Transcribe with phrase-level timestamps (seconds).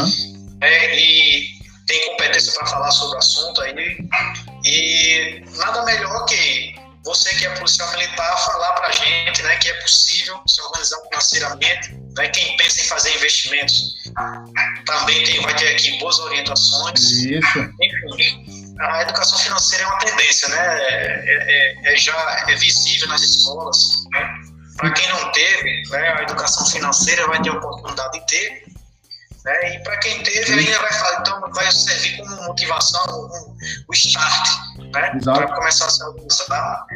[0.00, 0.58] uhum.
[0.60, 3.98] é, e tem competência para falar sobre o assunto aí.
[4.64, 6.74] E nada melhor que
[7.04, 11.00] você que é policial militar falar para a gente né, que é possível se organizar
[11.08, 11.94] financeiramente.
[12.16, 13.94] Né, quem pensa em fazer investimentos
[14.86, 17.00] também tem, vai ter aqui boas orientações.
[17.00, 17.58] Isso.
[17.80, 20.58] Enfim, a educação financeira é uma tendência, né?
[20.58, 23.78] É, é, é já é visível nas escolas.
[24.12, 24.34] Né?
[24.76, 28.71] Para quem não teve, né, a educação financeira vai ter a oportunidade de ter.
[29.44, 29.74] Né?
[29.74, 33.56] E para quem teve, ainda vai, então, vai servir como motivação, um,
[33.88, 34.48] o start,
[34.92, 35.18] né?
[35.24, 36.86] para começar a se organizar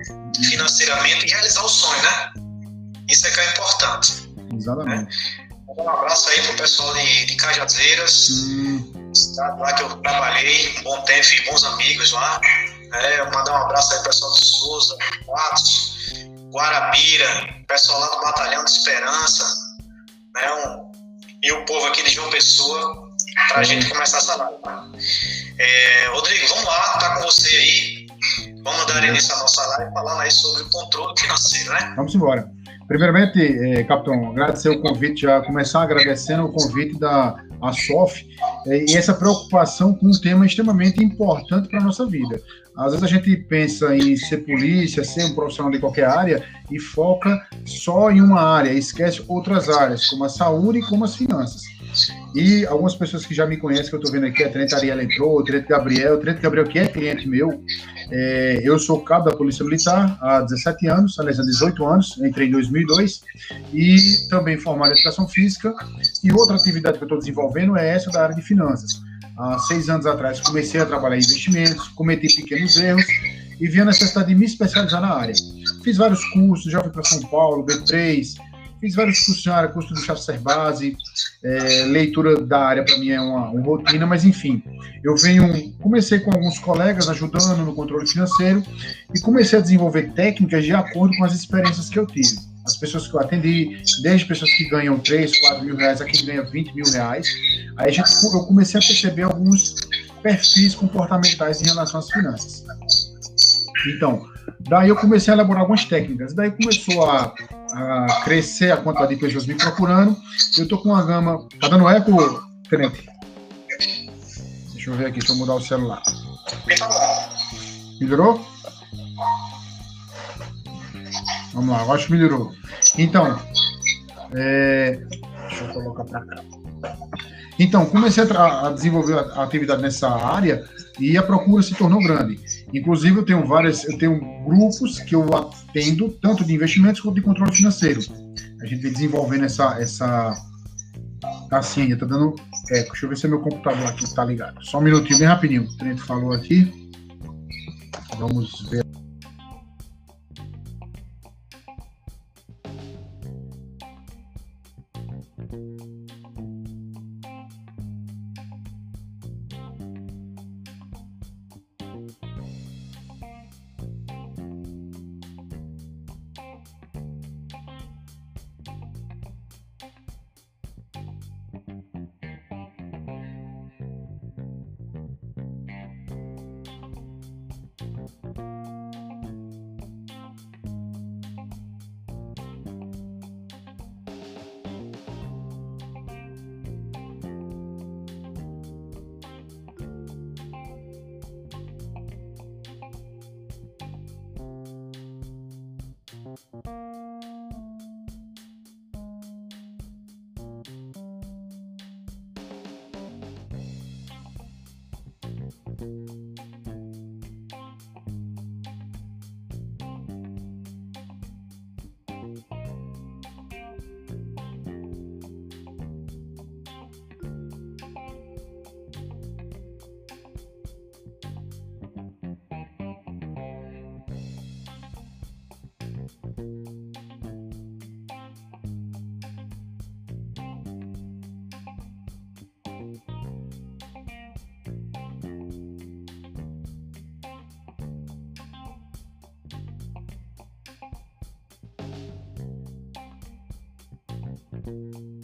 [0.49, 2.03] financeiramente e realizar o sonho.
[2.03, 2.33] Né?
[3.09, 4.31] Isso é que é importante.
[4.55, 5.05] Exatamente.
[5.05, 5.47] Né?
[5.79, 9.13] Um abraço aí pro pessoal de, de Cajazeiras, hum.
[9.59, 12.41] lá que eu trabalhei, um bom tempo bons amigos lá.
[12.93, 15.97] É, mandar um abraço aí pro pessoal de Souza, Matos,
[16.51, 19.45] Guarabira, pessoal lá do Batalhão de Esperança,
[20.35, 20.86] né, um,
[21.43, 23.11] e o povo aqui de João Pessoa,
[23.49, 24.57] para a gente começar essa live.
[25.59, 28.07] É, Rodrigo, vamos lá, tá com você aí.
[28.63, 31.95] Vamos dar início à nossa live falando aí sobre o controle financeiro, né?
[31.97, 32.51] Vamos embora.
[32.89, 38.25] Primeiramente, eh, capitão, agradecer o convite, já começar agradecendo o convite da ASOF
[38.67, 42.41] eh, e essa preocupação com um tema extremamente importante para a nossa vida.
[42.77, 46.79] Às vezes a gente pensa em ser polícia, ser um profissional de qualquer área e
[46.79, 51.63] foca só em uma área, esquece outras áreas, como a saúde e como as finanças.
[52.35, 55.03] E algumas pessoas que já me conhecem, que eu estou vendo aqui, a Tenente Ariela
[55.03, 57.63] entrou, o Tenente Gabriel, o Tenente Gabriel que é cliente meu,
[58.11, 62.49] é, eu sou cabo da Polícia Militar há 17 anos, aliás, há 18 anos, entrei
[62.49, 63.23] em 2002,
[63.73, 63.97] e
[64.29, 65.75] também formado em Educação Física,
[66.23, 69.06] e outra atividade que eu estou desenvolvendo é essa da área de finanças.
[69.39, 73.07] Há seis anos atrás comecei a trabalhar em investimentos, cometi pequenos erros,
[73.61, 75.35] e vi a necessidade de me especializar na área.
[75.83, 78.37] Fiz vários cursos, já fui para São Paulo, B3,
[78.81, 80.97] Fiz vários cursos na área, curso do Chafer Base,
[81.43, 84.63] é, leitura da área para mim é uma, uma, rotina, mas enfim,
[85.03, 88.63] eu venho, comecei com alguns colegas ajudando no controle financeiro
[89.15, 92.37] e comecei a desenvolver técnicas de acordo com as experiências que eu tive.
[92.67, 96.25] As pessoas que eu atendi, desde pessoas que ganham 3, 4 mil reais a quem
[96.25, 97.29] ganha 20 mil reais,
[97.77, 99.77] aí gente, eu comecei a perceber alguns
[100.23, 102.65] perfis comportamentais em relação às finanças.
[103.95, 104.27] Então,
[104.69, 107.33] daí eu comecei a elaborar algumas técnicas, daí começou a
[107.73, 110.17] a crescer a quantidade de pessoas me procurando.
[110.57, 111.47] Eu estou com uma gama.
[111.61, 113.09] Tá dando eco, Tenente?
[114.73, 116.03] Deixa eu ver aqui, deixa eu mudar o celular.
[118.01, 118.56] Melhorou?
[121.57, 122.53] Vamos lá, eu acho que melhorou.
[122.99, 123.41] Então,
[124.35, 125.01] é...
[125.49, 126.43] deixa eu colocar para cá.
[127.59, 130.69] Então, comecei a, a desenvolver a atividade nessa área
[131.01, 132.39] e a procura se tornou grande.
[132.75, 137.23] Inclusive, eu tenho várias, eu tenho grupos que eu atendo, tanto de investimentos quanto de
[137.23, 138.03] controle financeiro.
[138.61, 139.81] A gente vem desenvolvendo essa.
[139.81, 140.35] essa
[141.51, 142.37] assim, tá dando.
[142.71, 144.63] É, deixa eu ver se é meu computador aqui está ligado.
[144.63, 145.63] Só um minutinho, bem rapidinho.
[145.63, 146.91] O Trento falou aqui.
[148.19, 148.86] Vamos ver.
[244.67, 245.16] you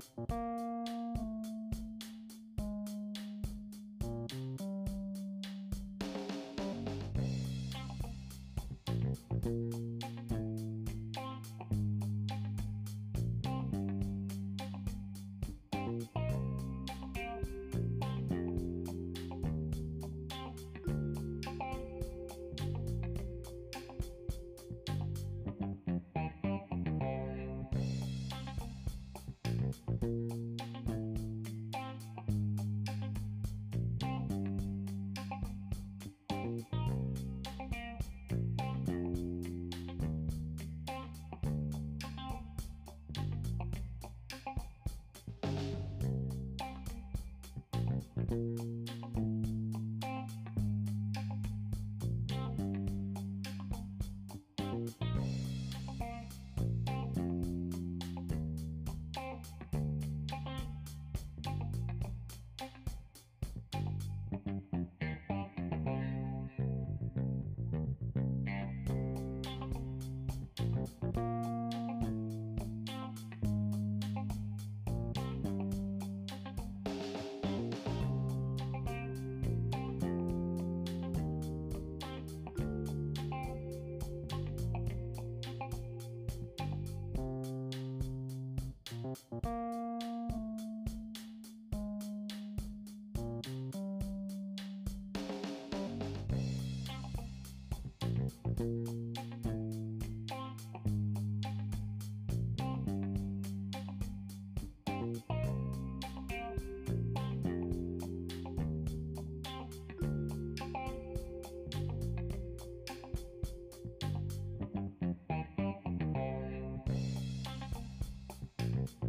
[0.00, 0.28] thank
[9.46, 9.85] you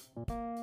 [0.00, 0.61] you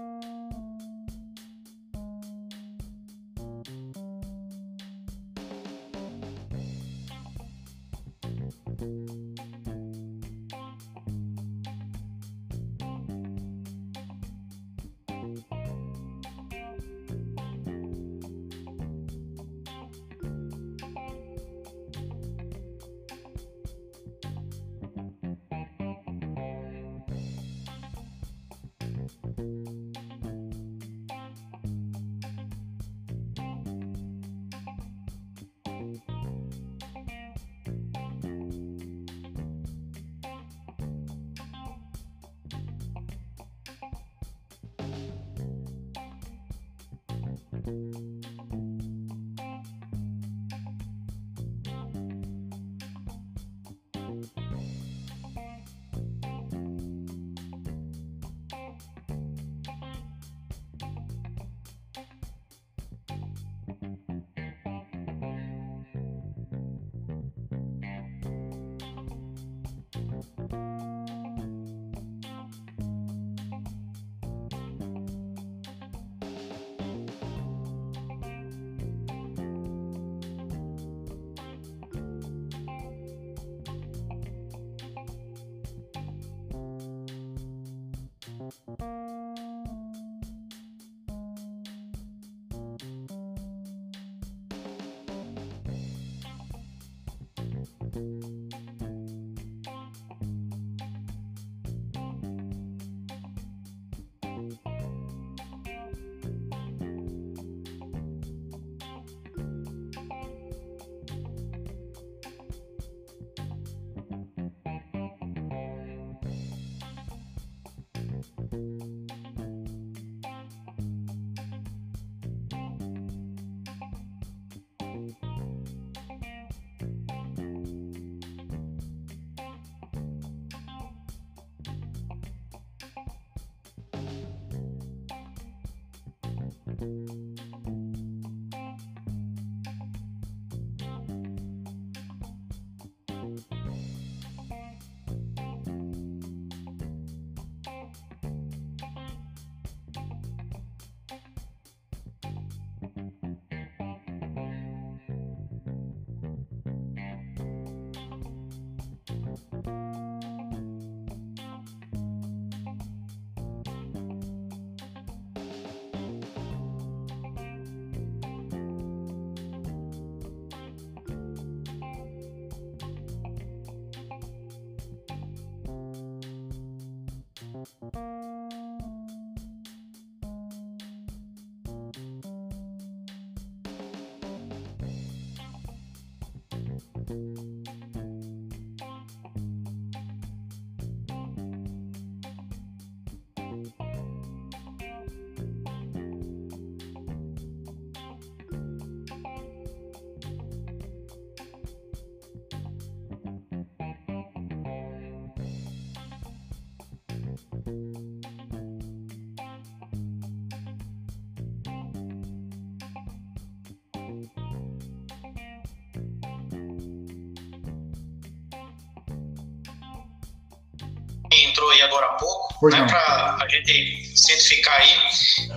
[221.45, 225.01] entrou aí agora há pouco, né, para a gente cientificar aí.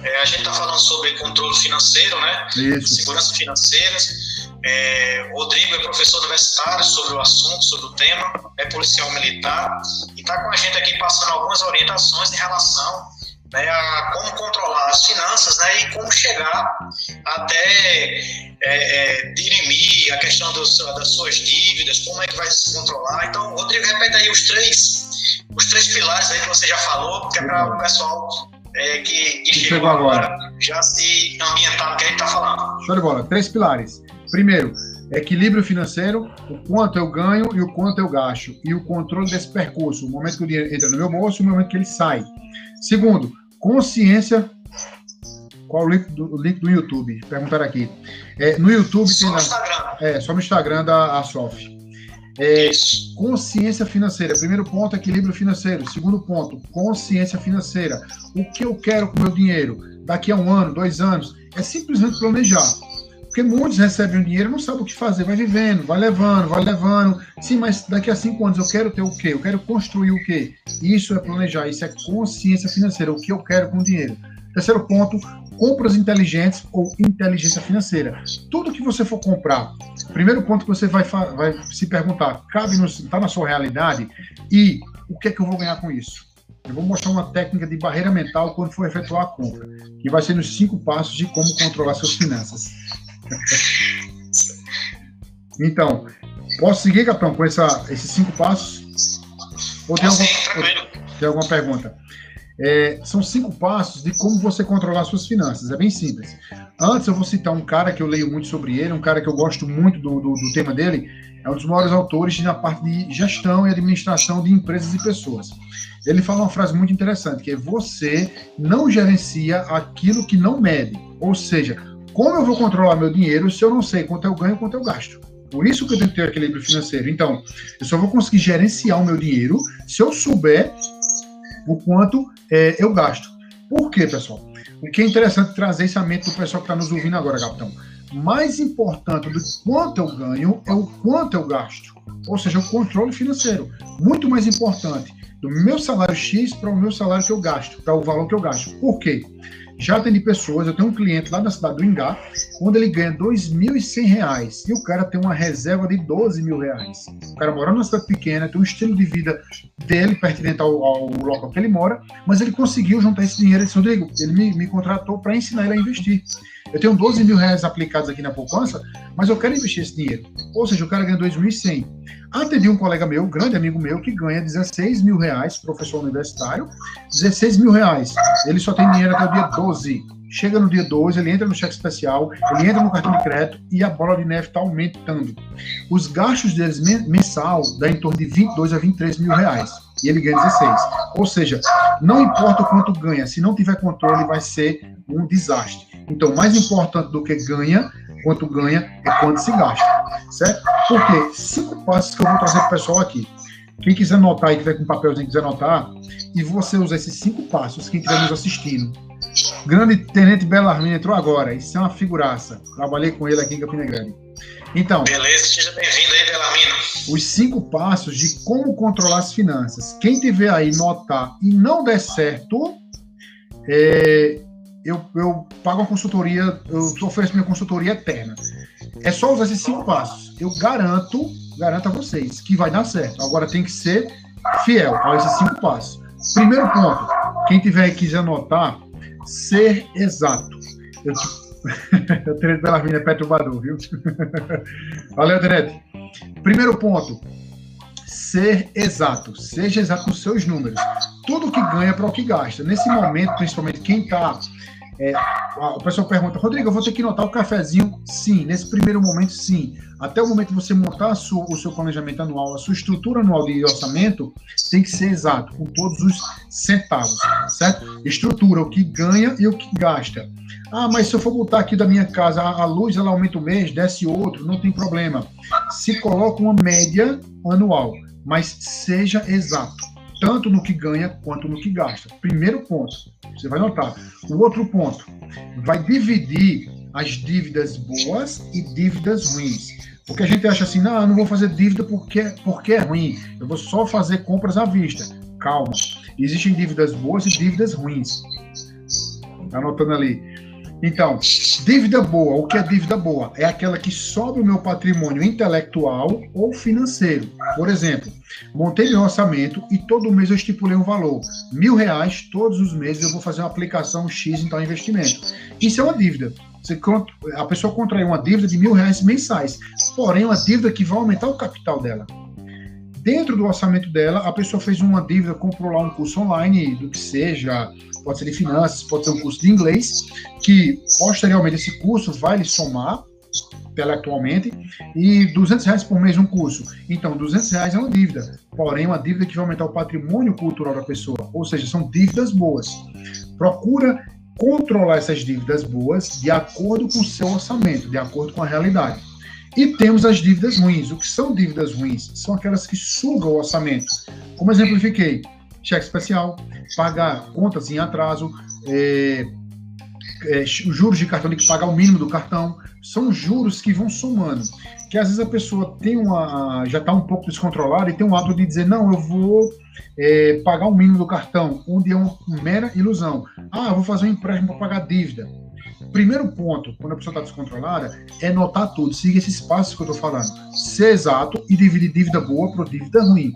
[0.04, 2.48] É, a gente está falando sobre controle financeiro, né?
[2.56, 2.96] Isso.
[2.96, 3.96] Segurança financeira.
[4.64, 9.82] É, Rodrigo é professor universitário sobre o assunto, sobre o tema, é policial militar
[10.16, 13.08] e está com a gente aqui passando algumas orientações em relação
[13.52, 16.78] né, a como controlar as finanças né, e como chegar
[17.24, 22.72] até é, é, dirimir a questão dos, das suas dívidas, como é que vai se
[22.72, 23.26] controlar.
[23.26, 25.08] Então, Rodrigo, repete aí os três
[25.54, 29.42] os três pilares aí que você já falou, que é para o pessoal é, que,
[29.42, 32.86] que chegou, agora, agora já se ambientar no que a gente está falando.
[32.86, 33.24] Show de bola.
[33.24, 34.02] Três pilares.
[34.30, 34.72] Primeiro,
[35.10, 39.48] equilíbrio financeiro, o quanto eu ganho e o quanto eu gasto, e o controle desse
[39.48, 41.84] percurso, o momento que o dinheiro entra no meu bolso e o momento que ele
[41.84, 42.24] sai.
[42.80, 44.50] Segundo, consciência.
[45.68, 47.20] Qual o link do, o link do YouTube?
[47.28, 47.90] Perguntaram aqui.
[48.38, 49.32] É, no YouTube só tem.
[49.32, 49.84] No Instagram.
[50.00, 51.81] É, só no Instagram da Asof.
[52.38, 52.70] É,
[53.14, 54.34] consciência financeira.
[54.34, 55.88] Primeiro ponto, equilíbrio financeiro.
[55.90, 58.00] Segundo ponto, consciência financeira.
[58.34, 61.34] O que eu quero com o meu dinheiro daqui a um ano, dois anos?
[61.54, 62.64] É simplesmente planejar.
[63.32, 65.24] Porque muitos recebem o dinheiro e não sabem o que fazer.
[65.24, 67.18] Vai vivendo, vai levando, vai levando.
[67.40, 69.28] Sim, mas daqui a cinco anos eu quero ter o quê?
[69.32, 70.54] Eu quero construir o quê?
[70.82, 73.10] Isso é planejar, isso é consciência financeira.
[73.10, 74.16] O que eu quero com o dinheiro.
[74.54, 75.18] Terceiro ponto,
[75.56, 78.22] compras inteligentes ou inteligência financeira.
[78.50, 79.72] Tudo que você for comprar,
[80.12, 84.08] primeiro ponto que você vai, vai se perguntar, cabe está na sua realidade
[84.50, 86.26] e o que é que eu vou ganhar com isso?
[86.68, 89.68] Eu vou mostrar uma técnica de barreira mental quando for efetuar a compra,
[90.00, 92.70] que vai ser nos cinco passos de como controlar suas finanças.
[95.60, 96.06] então,
[96.60, 99.20] posso seguir, capitão, com essa, esses cinco passos?
[99.88, 100.24] Ou tem, algum,
[101.18, 101.96] tem alguma pergunta?
[102.64, 105.70] É, são cinco passos de como você controlar suas finanças.
[105.70, 106.36] É bem simples.
[106.80, 109.28] Antes, eu vou citar um cara que eu leio muito sobre ele, um cara que
[109.28, 111.08] eu gosto muito do, do, do tema dele.
[111.44, 115.50] É um dos maiores autores na parte de gestão e administração de empresas e pessoas.
[116.06, 120.96] Ele fala uma frase muito interessante, que é você não gerencia aquilo que não mede.
[121.18, 121.76] Ou seja,
[122.12, 124.76] Como eu vou controlar meu dinheiro se eu não sei quanto eu ganho e quanto
[124.76, 125.18] eu gasto?
[125.50, 127.08] Por isso que eu tenho que ter equilíbrio financeiro.
[127.08, 127.42] Então,
[127.80, 130.72] eu só vou conseguir gerenciar o meu dinheiro se eu souber
[131.66, 133.28] o quanto é, eu gasto.
[133.68, 134.40] Por quê, pessoal?
[134.82, 137.72] O que é interessante trazer esse mente do pessoal que está nos ouvindo agora, capitão.
[138.12, 141.94] Mais importante do quanto eu ganho é o quanto eu gasto.
[142.28, 143.70] Ou seja, o controle financeiro.
[143.98, 147.94] Muito mais importante do meu salário X para o meu salário que eu gasto, para
[147.94, 148.78] o valor que eu gasto.
[148.78, 149.24] Por quê?
[149.82, 152.16] Já atendi pessoas, eu tenho um cliente lá na cidade do Ingá,
[152.60, 157.04] onde ele ganha R$ 2.100 e o cara tem uma reserva de 12 mil reais.
[157.32, 159.42] O cara mora numa cidade pequena, tem um estilo de vida
[159.84, 163.58] dele pertinente ao, ao local que ele mora, mas ele conseguiu juntar esse dinheiro.
[163.58, 166.22] Ele disse, Rodrigo, ele me, me contratou para ensinar ele a investir.
[166.72, 168.82] Eu tenho 12 mil reais aplicados aqui na poupança,
[169.16, 170.24] mas eu quero investir esse dinheiro.
[170.54, 171.86] Ou seja, o cara ganha 2.100.
[172.30, 176.68] Atendi um colega meu, grande amigo meu, que ganha 16 mil reais, professor universitário,
[177.12, 178.14] 16 mil reais.
[178.46, 180.02] Ele só tem dinheiro até o dia 12.
[180.30, 183.60] Chega no dia 12, ele entra no cheque especial, ele entra no cartão de crédito
[183.70, 185.34] e a bola de neve está aumentando.
[185.90, 189.70] Os gastos deles mensal dá em torno de 22 a 23 mil reais.
[190.02, 190.80] E ele ganha 16.
[191.16, 191.60] Ou seja,
[192.00, 195.91] não importa o quanto ganha, se não tiver controle, vai ser um desastre.
[196.08, 197.90] Então, mais importante do que ganha,
[198.24, 199.84] quanto ganha, é quanto se gasta.
[200.30, 200.62] Certo?
[200.88, 203.28] Porque cinco passos que eu vou trazer para o pessoal aqui.
[203.82, 205.90] Quem quiser anotar e tiver com papelzinho quiser anotar,
[206.34, 208.92] e você usa esses cinco passos, quem estiver nos assistindo.
[209.66, 212.60] Grande Tenente Belarmino entrou agora, isso é uma figuraça.
[212.76, 214.14] Trabalhei com ele aqui em Campina Grande.
[214.74, 215.04] Então.
[215.04, 216.74] Beleza, seja bem-vindo aí, Belarmino.
[217.08, 219.96] Os cinco passos de como controlar as finanças.
[220.00, 222.74] Quem tiver aí notar e não der certo,
[223.68, 224.40] é,
[224.84, 228.34] eu, eu pago uma consultoria, eu ofereço minha consultoria eterna.
[229.02, 230.34] É só usar esses cinco passos.
[230.40, 233.22] Eu garanto, garanto a vocês que vai dar certo.
[233.22, 234.12] Agora tem que ser
[234.64, 236.02] fiel a esses cinco passos.
[236.34, 237.06] Primeiro ponto,
[237.46, 238.78] quem tiver e quiser anotar,
[239.24, 240.58] ser exato.
[241.04, 241.12] Eu,
[242.26, 243.76] eu tenho pela vida é perturbador, viu?
[245.14, 245.80] Valeu, Tenente.
[246.42, 247.20] Primeiro ponto,
[248.06, 249.34] ser exato.
[249.40, 250.80] Seja exato nos seus números.
[251.26, 252.64] Tudo que ganha para o que gasta.
[252.64, 254.38] Nesse momento, principalmente quem está
[254.98, 255.12] é,
[255.56, 258.00] o pessoal pergunta, Rodrigo, eu vou ter que notar o cafezinho?
[258.04, 259.76] Sim, nesse primeiro momento, sim.
[259.98, 263.44] Até o momento de você montar sua, o seu planejamento anual, a sua estrutura anual
[263.46, 264.34] de orçamento,
[264.70, 268.02] tem que ser exato, com todos os centavos, certo?
[268.04, 270.28] Estrutura, o que ganha e o que gasta.
[270.72, 273.42] Ah, mas se eu for botar aqui da minha casa, a luz ela aumenta um
[273.42, 275.26] mês, desce outro, não tem problema.
[275.70, 277.92] Se coloca uma média anual,
[278.24, 279.91] mas seja exato
[280.22, 282.08] tanto no que ganha quanto no que gasta.
[282.20, 282.94] Primeiro ponto,
[283.36, 283.92] você vai notar.
[284.30, 285.04] O outro ponto,
[285.64, 289.90] vai dividir as dívidas boas e dívidas ruins.
[290.06, 293.18] Porque a gente acha assim, não, eu não vou fazer dívida porque, porque é ruim,
[293.40, 295.04] eu vou só fazer compras à vista.
[295.40, 295.72] Calma,
[296.16, 298.22] existem dívidas boas e dívidas ruins.
[299.50, 300.22] Tá anotando ali.
[300.82, 301.20] Então,
[301.64, 303.32] dívida boa, o que é dívida boa?
[303.36, 307.28] É aquela que sobe o meu patrimônio intelectual ou financeiro.
[307.54, 308.10] Por exemplo,
[308.52, 311.20] montei meu orçamento e todo mês eu estipulei um valor.
[311.52, 315.20] Mil reais, todos os meses eu vou fazer uma aplicação X em tal investimento.
[315.60, 316.32] Isso é uma dívida.
[316.60, 316.80] Você,
[317.34, 319.60] a pessoa contrai uma dívida de mil reais mensais,
[319.94, 322.06] porém uma dívida que vai aumentar o capital dela.
[323.02, 326.88] Dentro do orçamento dela, a pessoa fez uma dívida, comprou lá um curso online, do
[326.88, 327.68] que seja,
[328.04, 330.02] pode ser de finanças, pode ser um curso de inglês,
[330.40, 333.02] que posteriormente esse curso vai lhe somar
[333.72, 334.52] intelectualmente
[334.94, 336.62] e 200 reais por mês um curso.
[336.88, 340.72] Então, 200 reais é uma dívida, porém uma dívida que vai aumentar o patrimônio cultural
[340.72, 342.68] da pessoa, ou seja, são dívidas boas.
[343.36, 344.06] Procura
[344.38, 349.02] controlar essas dívidas boas de acordo com o seu orçamento, de acordo com a realidade.
[349.56, 350.90] E temos as dívidas ruins.
[350.90, 352.10] O que são dívidas ruins?
[352.14, 353.86] São aquelas que sugam o orçamento.
[354.36, 355.22] Como exemplifiquei,
[355.62, 356.36] cheque especial,
[356.76, 358.32] pagar contas em atraso,
[358.66, 359.26] é,
[360.24, 362.58] é, juros de cartão, tem que pagar o mínimo do cartão.
[362.82, 364.42] São juros que vão somando.
[364.90, 368.16] Que às vezes a pessoa tem uma, já está um pouco descontrolada e tem um
[368.16, 369.50] hábito de dizer: não, eu vou
[369.98, 373.24] é, pagar o mínimo do cartão, onde é uma mera ilusão.
[373.50, 375.28] Ah, eu vou fazer um empréstimo para pagar dívida.
[375.92, 378.94] Primeiro ponto, quando a pessoa está descontrolada, é notar tudo.
[378.94, 380.32] Siga esses passos que eu estou falando.
[380.56, 383.30] Ser exato e dividir dívida boa para dívida ruim.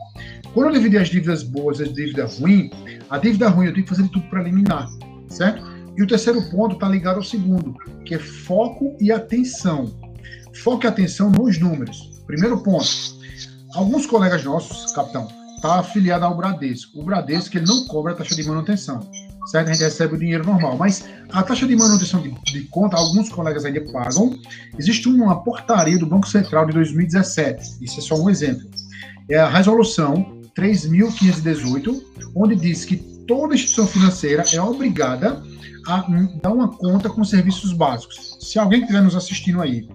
[0.54, 2.70] Quando eu dividir as dívidas boas e as dívidas ruins,
[3.10, 4.88] a dívida ruim eu tenho que fazer de tudo para eliminar,
[5.28, 5.62] certo?
[5.98, 7.74] E o terceiro ponto está ligado ao segundo,
[8.06, 9.94] que é foco e atenção.
[10.62, 12.22] Foco e atenção nos números.
[12.26, 12.88] Primeiro ponto.
[13.74, 15.28] Alguns colegas nossos, capitão,
[15.60, 16.98] tá afiliado ao Bradesco.
[16.98, 19.00] O Bradesco ele não cobra a taxa de manutenção
[19.46, 19.68] certo?
[19.68, 20.76] A gente recebe o dinheiro normal.
[20.76, 24.38] Mas a taxa de manutenção de, de, conta, alguns colegas ainda pagam.
[24.78, 28.68] Existe uma portaria do Banco Central de 2017, isso é só um exemplo.
[29.28, 32.02] É a resolução 3.518,
[32.34, 35.42] onde diz que toda instituição financeira é obrigada
[35.86, 36.04] a
[36.42, 38.38] dar uma conta com serviços básicos.
[38.40, 39.88] Se alguém estiver nos assistindo aí,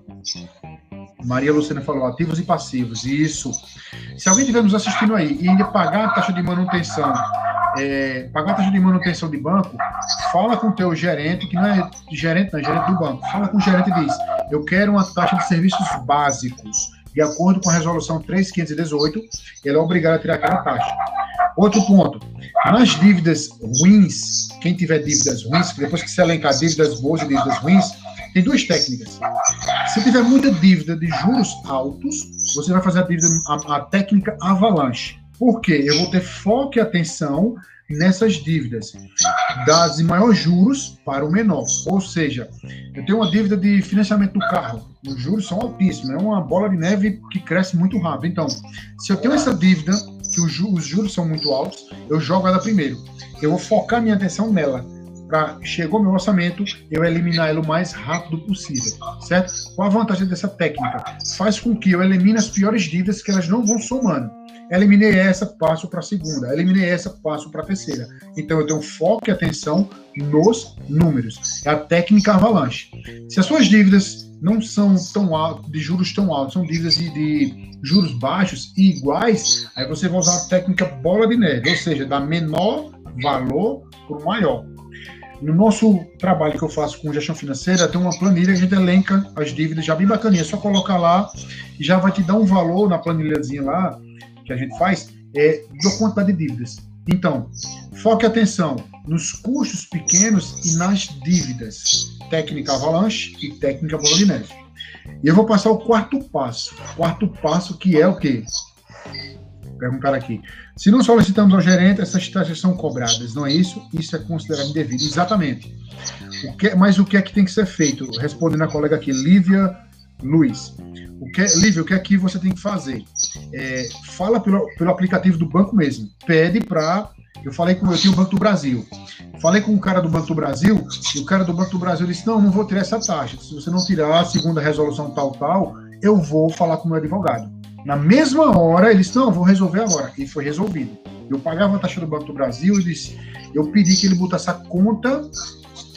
[1.26, 3.52] Maria Luciana falou ativos e passivos, isso.
[4.18, 7.14] Se alguém estiver nos assistindo aí e ainda pagar a taxa de manutenção,
[7.78, 9.76] é, pagar taxa de manutenção de banco,
[10.32, 13.48] fala com o teu gerente, que não é gerente, não é gerente do banco, fala
[13.48, 14.14] com o gerente e diz,
[14.52, 19.22] eu quero uma taxa de serviços básicos, de acordo com a resolução 3518,
[19.66, 20.96] ele é obrigado a tirar aquela taxa.
[21.58, 22.20] Outro ponto,
[22.66, 23.50] nas dívidas
[23.82, 27.86] ruins, quem tiver dívidas ruins, depois que você elencar dívidas boas e dívidas ruins,
[28.34, 29.20] tem duas técnicas.
[29.94, 32.16] Se tiver muita dívida de juros altos,
[32.56, 35.21] você vai fazer a, dívida, a, a técnica avalanche.
[35.42, 35.84] Por quê?
[35.88, 37.56] Eu vou ter foco e atenção
[37.90, 38.94] nessas dívidas,
[39.66, 41.66] das de maior juros para o menor.
[41.88, 42.48] Ou seja,
[42.94, 46.70] eu tenho uma dívida de financiamento do carro, os juros são altíssimos, é uma bola
[46.70, 48.28] de neve que cresce muito rápido.
[48.28, 48.48] Então,
[49.00, 49.94] se eu tenho essa dívida,
[50.32, 53.04] que os juros são muito altos, eu jogo ela primeiro.
[53.42, 54.86] Eu vou focar minha atenção nela
[55.28, 59.52] para chegou meu orçamento, eu eliminar ele o mais rápido possível, certo?
[59.76, 61.04] Qual a vantagem dessa técnica?
[61.38, 64.30] Faz com que eu elimine as piores dívidas que elas não vão somando.
[64.72, 66.54] Eliminei essa, passo para a segunda.
[66.54, 68.08] Eliminei essa, passo para a terceira.
[68.38, 71.62] Então eu tenho foco e atenção nos números.
[71.66, 72.90] É a técnica avalanche.
[73.30, 77.10] Se as suas dívidas não são tão altas, de juros tão altos, são dívidas de,
[77.10, 81.76] de juros baixos e iguais, aí você vai usar a técnica bola de neve, ou
[81.76, 84.66] seja, da menor valor para o maior.
[85.42, 89.26] No nosso trabalho que eu faço com gestão financeira, tem uma planilha, a gente elenca
[89.36, 90.44] as dívidas já bem bacaninha.
[90.44, 91.30] É só colocar lá
[91.80, 94.00] e já vai te dar um valor na planilhazinha lá
[94.52, 96.78] que a gente faz é, da quantidade de dívidas.
[97.08, 97.50] Então,
[98.02, 98.76] foque atenção
[99.08, 102.18] nos custos pequenos e nas dívidas.
[102.30, 104.54] Técnica avalanche e técnica bola de neve.
[105.24, 106.76] E eu vou passar o quarto passo.
[106.96, 108.44] Quarto passo que é o quê?
[109.80, 110.42] Perguntar aqui.
[110.78, 113.82] Se não solicitamos ao gerente, essas taxas são cobradas, não é isso?
[113.94, 115.04] Isso é considerado indevido.
[115.04, 115.76] Exatamente.
[116.46, 118.06] O que, mas o que é que tem que ser feito?
[118.20, 119.76] Respondendo a colega aqui, Lívia
[120.22, 120.76] Luiz.
[121.20, 123.04] O que, Lívia, o que é que você tem que fazer?
[123.54, 126.10] É, fala pelo, pelo aplicativo do banco mesmo.
[126.26, 127.10] Pede para.
[127.44, 128.86] Eu falei com eu tinha o Banco do Brasil.
[129.42, 132.06] Falei com o cara do Banco do Brasil e o cara do Banco do Brasil
[132.06, 133.38] disse: Não, não vou tirar essa taxa.
[133.38, 136.98] Se você não tirar a segunda resolução tal, tal, eu vou falar com o meu
[136.98, 137.50] advogado.
[137.86, 140.12] Na mesma hora, eles, não, vou resolver agora.
[140.18, 140.98] E foi resolvido.
[141.30, 143.18] Eu pagava a taxa do Banco do Brasil e disse,
[143.54, 145.24] eu pedi que ele botasse a conta,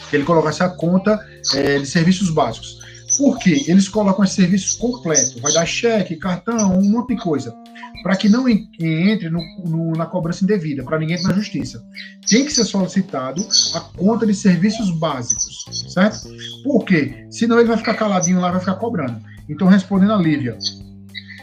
[0.09, 1.19] que ele colocasse a conta
[1.55, 2.81] é, de serviços básicos.
[3.17, 3.65] Por quê?
[3.67, 7.55] Eles colocam esse serviço completo, vai dar cheque, cartão, um monte de coisa,
[8.03, 11.85] para que não entre no, no, na cobrança indevida, para ninguém na justiça.
[12.29, 16.29] Tem que ser solicitado a conta de serviços básicos, certo?
[16.63, 17.27] Por quê?
[17.31, 19.21] Senão ele vai ficar caladinho lá, vai ficar cobrando.
[19.49, 20.57] Então, respondendo a Lívia,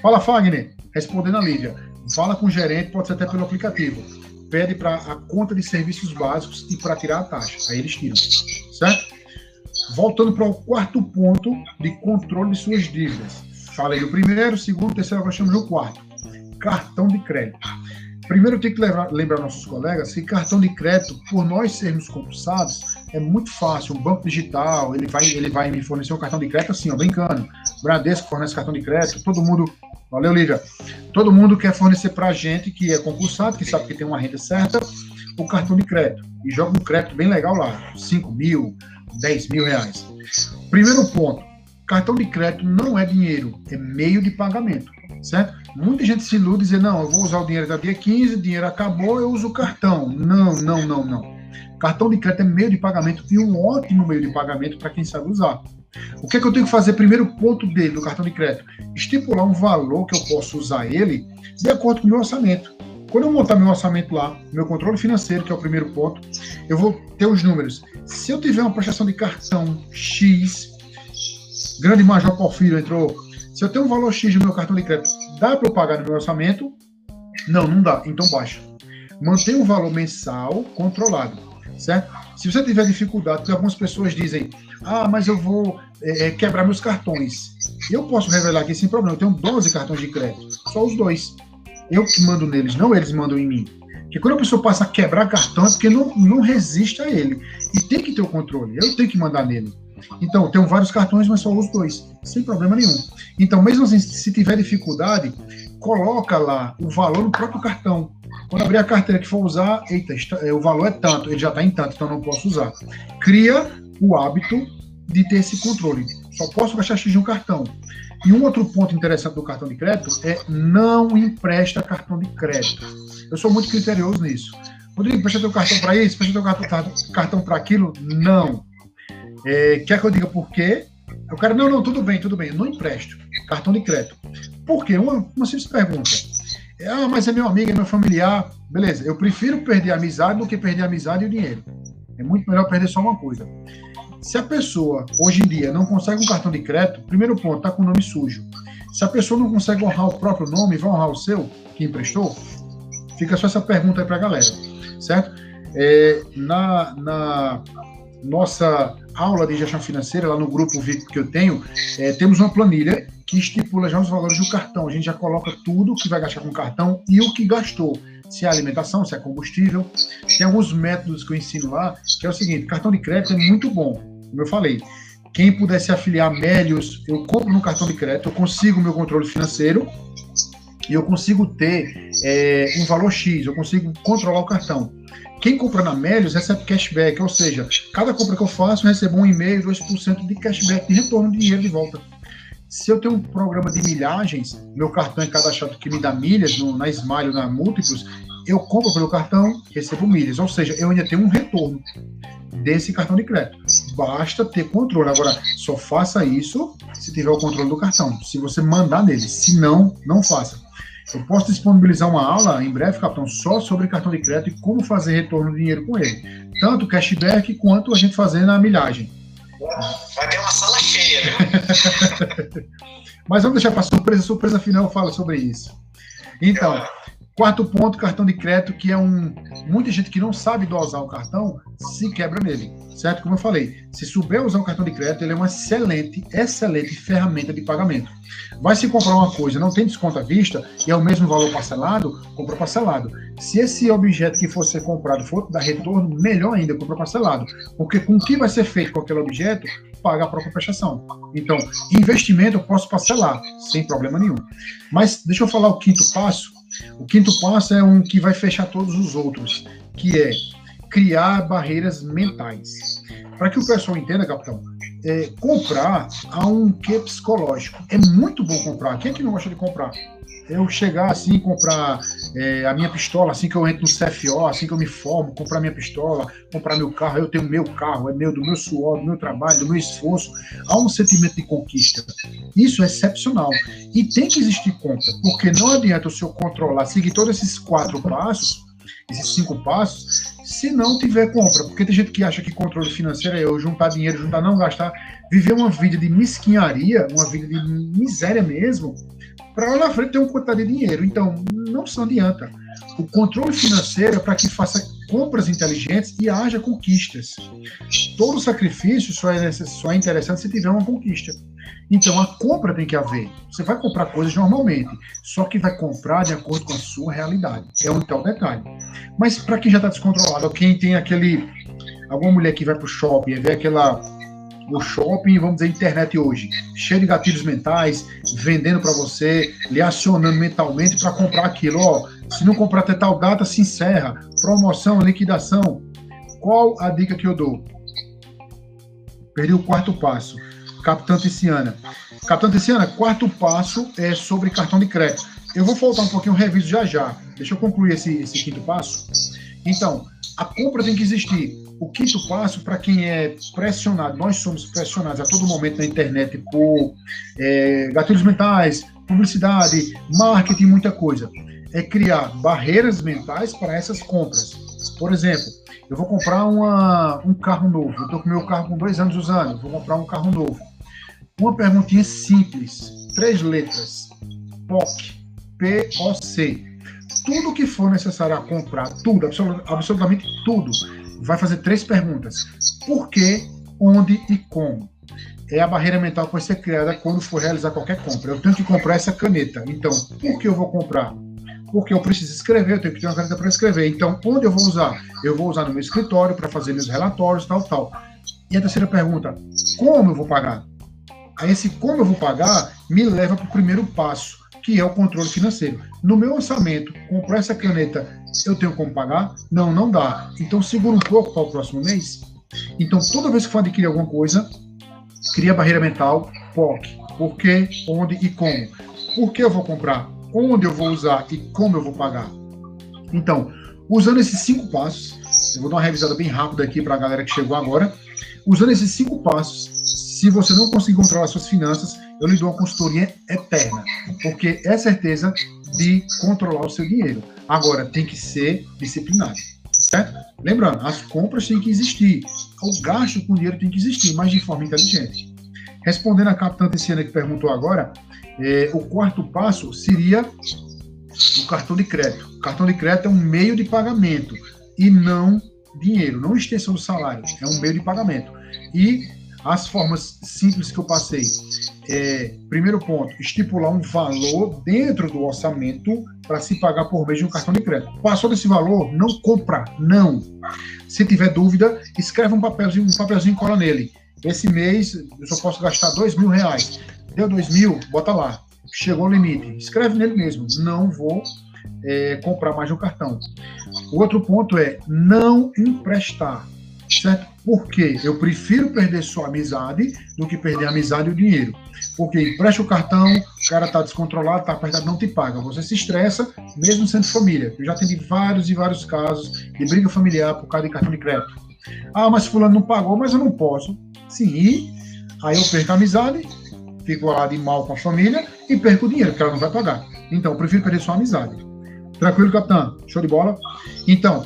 [0.01, 0.73] Fala, Fagner.
[0.93, 1.75] Respondendo a Lívia.
[2.15, 4.01] Fala com o gerente, pode ser até pelo aplicativo.
[4.49, 7.71] Pede para a conta de serviços básicos e para tirar a taxa.
[7.71, 8.15] Aí eles tiram.
[8.15, 9.20] Certo?
[9.95, 13.43] Voltando para o quarto ponto de controle de suas dívidas.
[13.75, 16.01] Falei do primeiro, segundo, terceiro, agora chamamos o quarto.
[16.59, 17.59] Cartão de crédito.
[18.27, 22.81] Primeiro, tenho que lembrar, lembrar nossos colegas que cartão de crédito, por nós sermos concursados,
[23.11, 23.95] é muito fácil.
[23.95, 26.95] Um banco digital, ele vai, ele vai me fornecer um cartão de crédito assim, ó,
[26.95, 27.47] brincando.
[27.83, 29.65] Bradesco fornece cartão de crédito, todo mundo
[30.11, 30.61] Valeu, Lívia.
[31.13, 34.19] Todo mundo quer fornecer para a gente, que é concursado, que sabe que tem uma
[34.19, 34.77] renda certa,
[35.37, 36.21] o cartão de crédito.
[36.43, 38.75] E joga um crédito bem legal lá, 5 mil,
[39.19, 40.05] 10 mil reais.
[40.69, 41.43] Primeiro ponto,
[41.87, 45.53] cartão de crédito não é dinheiro, é meio de pagamento, certo?
[45.75, 48.35] Muita gente se ilude e diz, não, eu vou usar o dinheiro da dia 15,
[48.35, 50.09] o dinheiro acabou, eu uso o cartão.
[50.09, 51.41] Não, não, não, não.
[51.79, 55.03] Cartão de crédito é meio de pagamento e um ótimo meio de pagamento para quem
[55.03, 55.61] sabe usar.
[56.21, 56.93] O que é que eu tenho que fazer?
[56.93, 58.63] Primeiro ponto dele, do cartão de crédito,
[58.95, 61.25] estipular um valor que eu posso usar ele
[61.57, 62.73] de acordo com o meu orçamento.
[63.11, 66.21] Quando eu montar meu orçamento lá, meu controle financeiro, que é o primeiro ponto,
[66.69, 67.83] eu vou ter os números.
[68.05, 70.71] Se eu tiver uma prestação de cartão X,
[71.79, 73.15] grande Major Porfírio entrou,
[73.53, 75.99] se eu tenho um valor X no meu cartão de crédito, dá para eu pagar
[75.99, 76.73] no meu orçamento?
[77.47, 78.01] Não, não dá.
[78.05, 78.61] Então baixa.
[79.21, 81.37] Mantenha o valor mensal controlado,
[81.77, 82.11] certo?
[82.35, 84.49] Se você tiver dificuldade, porque algumas pessoas dizem,
[84.83, 87.55] ah, mas eu vou é, quebrar meus cartões.
[87.91, 89.15] Eu posso revelar aqui sem problema.
[89.15, 91.35] Eu tenho 12 cartões de crédito, só os dois.
[91.91, 93.67] Eu que mando neles, não eles mandam em mim.
[94.11, 97.41] Porque quando a pessoa passa a quebrar cartão é porque não, não resiste a ele.
[97.73, 98.75] E tem que ter o controle.
[98.75, 99.73] Eu tenho que mandar nele.
[100.21, 102.97] Então, tenho vários cartões, mas só uso dois, sem problema nenhum.
[103.39, 105.31] Então, mesmo assim, se tiver dificuldade,
[105.79, 108.11] coloca lá o valor no próprio cartão.
[108.49, 111.47] Quando abrir a carteira que for usar, eita, é, o valor é tanto, ele já
[111.47, 112.73] está em tanto, então não posso usar.
[113.21, 113.71] Cria
[114.01, 114.67] o hábito
[115.07, 116.05] de ter esse controle.
[116.33, 117.63] Só posso gastar X de um cartão.
[118.25, 122.85] E um outro ponto interessante do cartão de crédito é não empresta cartão de crédito.
[123.31, 124.51] Eu sou muito criterioso nisso.
[124.95, 127.93] Rodrigo, presta teu cartão para isso, presta teu cartão, cartão para aquilo.
[127.99, 128.63] Não.
[129.45, 130.85] É, quer que eu diga por quê?
[131.31, 134.15] O cara, não, não, tudo bem, tudo bem, eu não empresto cartão de crédito.
[134.65, 134.97] Por quê?
[134.97, 136.09] Uma, uma simples pergunta.
[136.87, 138.49] Ah, mas é meu amigo, é meu familiar.
[138.69, 141.63] Beleza, eu prefiro perder a amizade do que perder a amizade e o dinheiro.
[142.17, 143.47] É muito melhor perder só uma coisa.
[144.21, 147.71] Se a pessoa, hoje em dia, não consegue um cartão de crédito, primeiro ponto, está
[147.71, 148.45] com o nome sujo.
[148.93, 152.35] Se a pessoa não consegue honrar o próprio nome, vai honrar o seu, que emprestou?
[153.17, 154.45] Fica só essa pergunta aí para a galera,
[154.99, 155.31] certo?
[155.73, 157.63] É, na, na
[158.23, 161.63] nossa aula de gestão financeira, lá no grupo VIP que eu tenho,
[161.97, 164.87] é, temos uma planilha que estipula já os valores do cartão.
[164.87, 167.97] A gente já coloca tudo que vai gastar com o cartão e o que gastou.
[168.29, 169.85] Se é alimentação, se é combustível.
[170.37, 173.37] Tem alguns métodos que eu ensino lá, que é o seguinte: cartão de crédito é
[173.37, 174.81] muito bom, como eu falei.
[175.33, 178.93] Quem puder se afiliar a Melios, eu compro no cartão de crédito, eu consigo meu
[178.93, 179.87] controle financeiro
[180.89, 184.91] e eu consigo ter é, um valor X, eu consigo controlar o cartão.
[185.39, 189.17] Quem compra na Melios recebe cashback, ou seja, cada compra que eu faço, eu recebo
[189.17, 191.99] um e-mail, 2% de cashback, de retorno de dinheiro de volta.
[192.69, 196.57] Se eu tenho um programa de milhagens, meu cartão é cadastrado que me dá milhas
[196.57, 198.05] no, na Smile na Múltiplos,
[198.51, 201.81] eu compro pelo cartão, recebo milhas, ou seja, eu ainda tenho um retorno
[202.63, 203.57] desse cartão de crédito.
[203.95, 205.09] Basta ter controle.
[205.09, 209.21] Agora, só faça isso se tiver o controle do cartão, se você mandar nele.
[209.21, 210.59] Se não, não faça.
[211.13, 214.83] Eu posso disponibilizar uma aula em breve, capitão, só sobre cartão de crédito e como
[214.83, 216.51] fazer retorno de dinheiro com ele.
[216.61, 219.11] Tanto cashback quanto a gente fazendo a milhagem.
[220.15, 222.67] Vai ter uma sala cheia, viu?
[223.27, 225.79] Mas vamos deixar para surpresa, surpresa final fala sobre isso.
[226.41, 226.83] Então,
[227.35, 229.33] quarto ponto, cartão de crédito, que é um.
[229.67, 233.23] Muita gente que não sabe dosar o cartão se quebra nele certo?
[233.23, 236.95] Como eu falei, se souber usar o cartão de crédito, ele é uma excelente, excelente
[236.95, 238.09] ferramenta de pagamento.
[238.61, 241.51] Vai se comprar uma coisa, não tem desconto à vista e é o mesmo valor
[241.51, 243.11] parcelado, compra parcelado.
[243.39, 247.45] Se esse objeto que for ser comprado for dar retorno, melhor ainda, compra parcelado.
[247.75, 249.67] Porque com o que vai ser feito com aquele objeto,
[250.03, 251.05] paga a própria prestação.
[251.35, 251.57] Então,
[251.91, 253.41] investimento eu posso parcelar,
[253.71, 254.35] sem problema nenhum.
[254.91, 256.60] Mas deixa eu falar o quinto passo.
[256.99, 260.31] O quinto passo é um que vai fechar todos os outros, que é
[260.89, 263.01] criar barreiras mentais.
[263.37, 264.61] Para que o pessoal entenda, capitão,
[265.03, 267.83] é, comprar há um quê psicológico.
[267.89, 268.97] É muito bom comprar.
[268.99, 269.91] Quem é que não gosta de comprar?
[270.49, 271.99] Eu chegar assim, comprar
[272.35, 275.33] é, a minha pistola, assim que eu entro no CFO, assim que eu me formo,
[275.35, 278.99] comprar minha pistola, comprar meu carro, eu tenho meu carro, é meu, do meu suor,
[278.99, 280.31] do meu trabalho, do meu esforço.
[280.67, 282.05] Há um sentimento de conquista.
[282.55, 283.49] Isso é excepcional.
[283.93, 288.01] E tem que existir compra, porque não adianta o senhor controlar, seguir todos esses quatro
[288.01, 288.63] passos,
[289.09, 291.63] esses cinco passos, se não tiver compra.
[291.65, 294.91] Porque tem gente que acha que controle financeiro é eu juntar dinheiro, juntar, não gastar,
[295.31, 298.95] viver uma vida de mesquinharia, uma vida de miséria mesmo,
[299.53, 301.03] para lá na frente ter uma quantidade de dinheiro.
[301.03, 302.51] Então, não se adianta.
[302.97, 307.35] O controle financeiro é para que faça compras inteligentes e haja conquistas.
[308.17, 311.33] Todo sacrifício só é, só é interessante se tiver uma conquista.
[311.91, 313.29] Então a compra tem que haver.
[313.51, 314.89] Você vai comprar coisas normalmente,
[315.21, 317.67] só que vai comprar de acordo com a sua realidade.
[317.83, 318.63] É um tal detalhe.
[319.19, 321.49] Mas para quem já está descontrolado, quem tem aquele.
[322.09, 324.01] Alguma mulher que vai para o shopping e vê aquela.
[324.71, 328.07] O shopping, vamos dizer, internet hoje, cheio de gatilhos mentais,
[328.37, 331.79] vendendo para você, lhe acionando mentalmente para comprar aquilo.
[331.79, 334.19] Ó, se não comprar até tal data, se encerra.
[334.41, 335.81] Promoção, liquidação.
[336.39, 337.63] Qual a dica que eu dou?
[339.35, 340.35] Perdi o quarto passo
[340.81, 341.75] Capitã Tiziana.
[342.27, 345.27] Capitã Tiziana, quarto passo é sobre cartão de crédito.
[345.55, 347.15] Eu vou voltar um pouquinho, reviso já já.
[347.35, 349.07] Deixa eu concluir esse, esse quinto passo.
[349.65, 350.05] Então,
[350.41, 351.55] a compra tem que existir.
[351.79, 356.43] O quinto passo, para quem é pressionado, nós somos pressionados a todo momento na internet
[356.51, 356.95] por
[357.37, 361.29] é, gatilhos mentais, publicidade, marketing, muita coisa.
[361.73, 364.53] É criar barreiras mentais para essas compras.
[364.97, 365.45] Por exemplo,
[365.89, 367.93] eu vou comprar uma, um carro novo.
[367.95, 369.61] Eu estou com meu carro com dois anos usando.
[369.61, 370.59] Vou comprar um carro novo.
[371.39, 374.09] Uma perguntinha simples, três letras.
[374.67, 375.13] POC,
[375.59, 376.70] P-O-C.
[377.25, 379.29] Tudo que for necessário a comprar, tudo,
[379.67, 380.71] absolutamente tudo,
[381.21, 382.45] vai fazer três perguntas.
[382.85, 383.47] Por quê,
[383.79, 384.89] onde e como?
[385.51, 388.31] É a barreira mental que vai ser criada quando for realizar qualquer compra.
[388.31, 389.63] Eu tenho que comprar essa caneta.
[389.67, 391.13] Então, por que eu vou comprar?
[391.71, 393.87] Porque eu preciso escrever, eu tenho que ter uma caneta para escrever.
[393.87, 395.01] Então, onde eu vou usar?
[395.23, 397.91] Eu vou usar no meu escritório para fazer meus relatórios, tal, tal.
[398.49, 399.35] E a terceira pergunta:
[399.77, 400.63] como eu vou pagar?
[401.37, 404.89] Aí esse como eu vou pagar me leva para o primeiro passo, que é o
[404.89, 405.81] controle financeiro.
[406.03, 408.07] No meu orçamento, comprar essa caneta,
[408.45, 409.35] eu tenho como pagar?
[409.51, 410.31] Não, não dá.
[410.39, 412.21] Então segura um pouco para o próximo mês.
[412.79, 414.49] Então toda vez que for adquirir alguma coisa,
[415.35, 417.01] cria barreira mental, POC.
[417.17, 418.67] Por quê, onde e como.
[419.15, 420.09] Por que eu vou comprar?
[420.33, 422.29] Onde eu vou usar e como eu vou pagar?
[423.13, 423.51] Então,
[423.91, 425.19] Usando esses cinco passos,
[425.53, 427.93] eu vou dar uma revisada bem rápida aqui para a galera que chegou agora.
[428.47, 429.69] Usando esses cinco passos,
[430.17, 433.83] se você não conseguir controlar suas finanças, eu lhe dou uma consultoria eterna,
[434.23, 435.33] porque é certeza
[435.71, 437.23] de controlar o seu dinheiro.
[437.47, 439.35] Agora, tem que ser disciplinado,
[439.79, 440.13] certo?
[440.43, 442.23] Lembrando, as compras têm que existir,
[442.61, 445.33] o gasto com dinheiro tem que existir, mas de forma inteligente.
[445.83, 447.91] Respondendo a capitã Tiziana que perguntou agora,
[448.39, 452.25] é, o quarto passo seria o cartão de crédito.
[452.37, 454.35] O cartão de crédito é um meio de pagamento
[454.77, 455.41] e não
[455.79, 458.31] dinheiro, não extensão do salário, é um meio de pagamento.
[458.73, 459.07] E
[459.43, 461.23] as formas simples que eu passei.
[461.89, 467.25] É, primeiro ponto, estipular um valor dentro do orçamento para se pagar por mês de
[467.25, 467.91] um cartão de crédito.
[468.01, 470.21] Passou desse valor, não compra, não.
[470.87, 473.91] Se tiver dúvida, escreve um papelzinho, um papelzinho e cola nele.
[474.23, 476.79] Esse mês eu só posso gastar dois mil reais.
[477.15, 478.41] Deu dois mil, bota lá.
[478.71, 479.57] Chegou o limite.
[479.57, 480.45] Escreve nele mesmo.
[480.59, 481.23] Não vou
[481.83, 483.19] é, comprar mais um cartão.
[483.91, 486.47] O outro ponto é não emprestar.
[486.91, 487.25] Certo?
[487.45, 491.53] Porque eu prefiro perder sua amizade do que perder a amizade e o dinheiro.
[491.95, 495.39] Porque empresta o cartão, o cara tá descontrolado, tá apertado, não te paga.
[495.39, 497.55] Você se estressa, mesmo sendo família.
[497.57, 500.97] Eu já tive vários e vários casos de briga familiar por causa de cartão de
[500.97, 501.33] crédito.
[501.93, 503.77] Ah, mas fulano não pagou, mas eu não posso.
[504.09, 504.73] Sim, e
[505.23, 506.27] aí eu perco a amizade,
[506.85, 509.51] fico lá de mal com a família e perco o dinheiro, porque ela não vai
[509.51, 509.85] pagar.
[510.11, 511.35] Então, eu prefiro perder sua amizade.
[511.99, 512.77] Tranquilo, capitão?
[512.87, 513.37] Show de bola?
[513.87, 514.25] Então,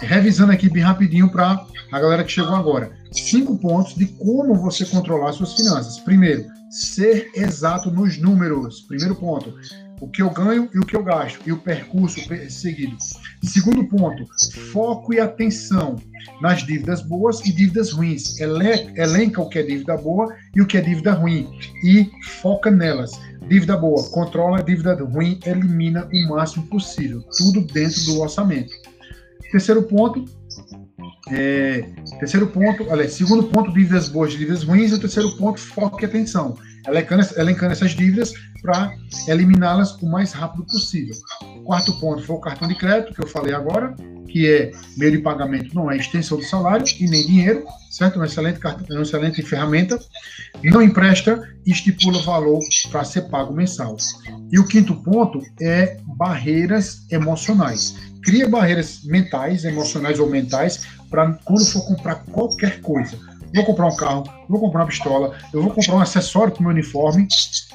[0.00, 2.92] revisando aqui bem rapidinho para a galera que chegou agora.
[3.12, 5.98] Cinco pontos de como você controlar suas finanças.
[6.00, 8.82] Primeiro, ser exato nos números.
[8.82, 9.54] Primeiro ponto
[10.00, 12.96] o que eu ganho e o que eu gasto, e o percurso seguido.
[13.42, 14.24] Segundo ponto,
[14.72, 15.96] foco e atenção
[16.40, 18.40] nas dívidas boas e dívidas ruins.
[18.40, 21.48] Ele, elenca o que é dívida boa e o que é dívida ruim,
[21.84, 23.10] e foca nelas.
[23.46, 27.22] Dívida boa, controla a dívida ruim, elimina o máximo possível.
[27.36, 28.72] Tudo dentro do orçamento.
[29.50, 30.24] Terceiro ponto,
[31.30, 31.84] é,
[32.18, 36.04] terceiro ponto, aliás, segundo ponto, dívidas boas dívidas ruins, e o terceiro ponto, foco e
[36.04, 38.32] atenção elencando, elencando essas dívidas
[38.62, 38.92] para
[39.26, 41.14] eliminá-las o mais rápido possível.
[41.64, 43.94] Quarto ponto foi o cartão de crédito, que eu falei agora,
[44.28, 48.14] que é meio de pagamento, não é extensão do salário e nem dinheiro, certo?
[48.14, 49.98] É uma excelente, é uma excelente ferramenta.
[50.62, 52.60] Não empresta e estipula valor
[52.90, 53.96] para ser pago mensal.
[54.52, 57.96] E o quinto ponto é barreiras emocionais.
[58.22, 63.18] Cria barreiras mentais, emocionais ou mentais, para quando for comprar qualquer coisa
[63.54, 66.62] vou comprar um carro, vou comprar uma pistola, eu vou comprar um acessório para o
[66.62, 67.26] meu uniforme,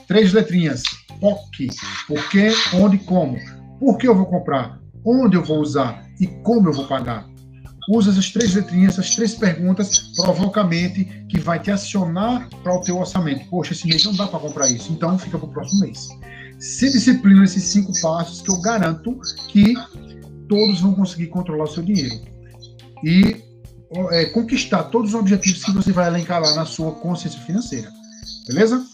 [0.08, 0.84] três letrinhas,
[1.19, 1.69] POC,
[2.08, 3.38] por que, onde, como.
[3.79, 4.79] Por que eu vou comprar?
[5.05, 6.05] Onde eu vou usar?
[6.19, 7.27] E como eu vou pagar?
[7.89, 12.97] Usa essas três letrinhas, essas três perguntas, provocamente, que vai te acionar para o teu
[12.97, 13.47] orçamento.
[13.49, 16.08] Poxa, esse mês não dá para comprar isso, então fica para o próximo mês.
[16.58, 19.75] Se disciplina nesses cinco passos que eu garanto que
[20.47, 22.21] todos vão conseguir controlar o seu dinheiro.
[23.03, 23.43] E
[24.12, 27.91] é, conquistar todos os objetivos que você vai elencar lá na sua consciência financeira.
[28.47, 28.86] Beleza?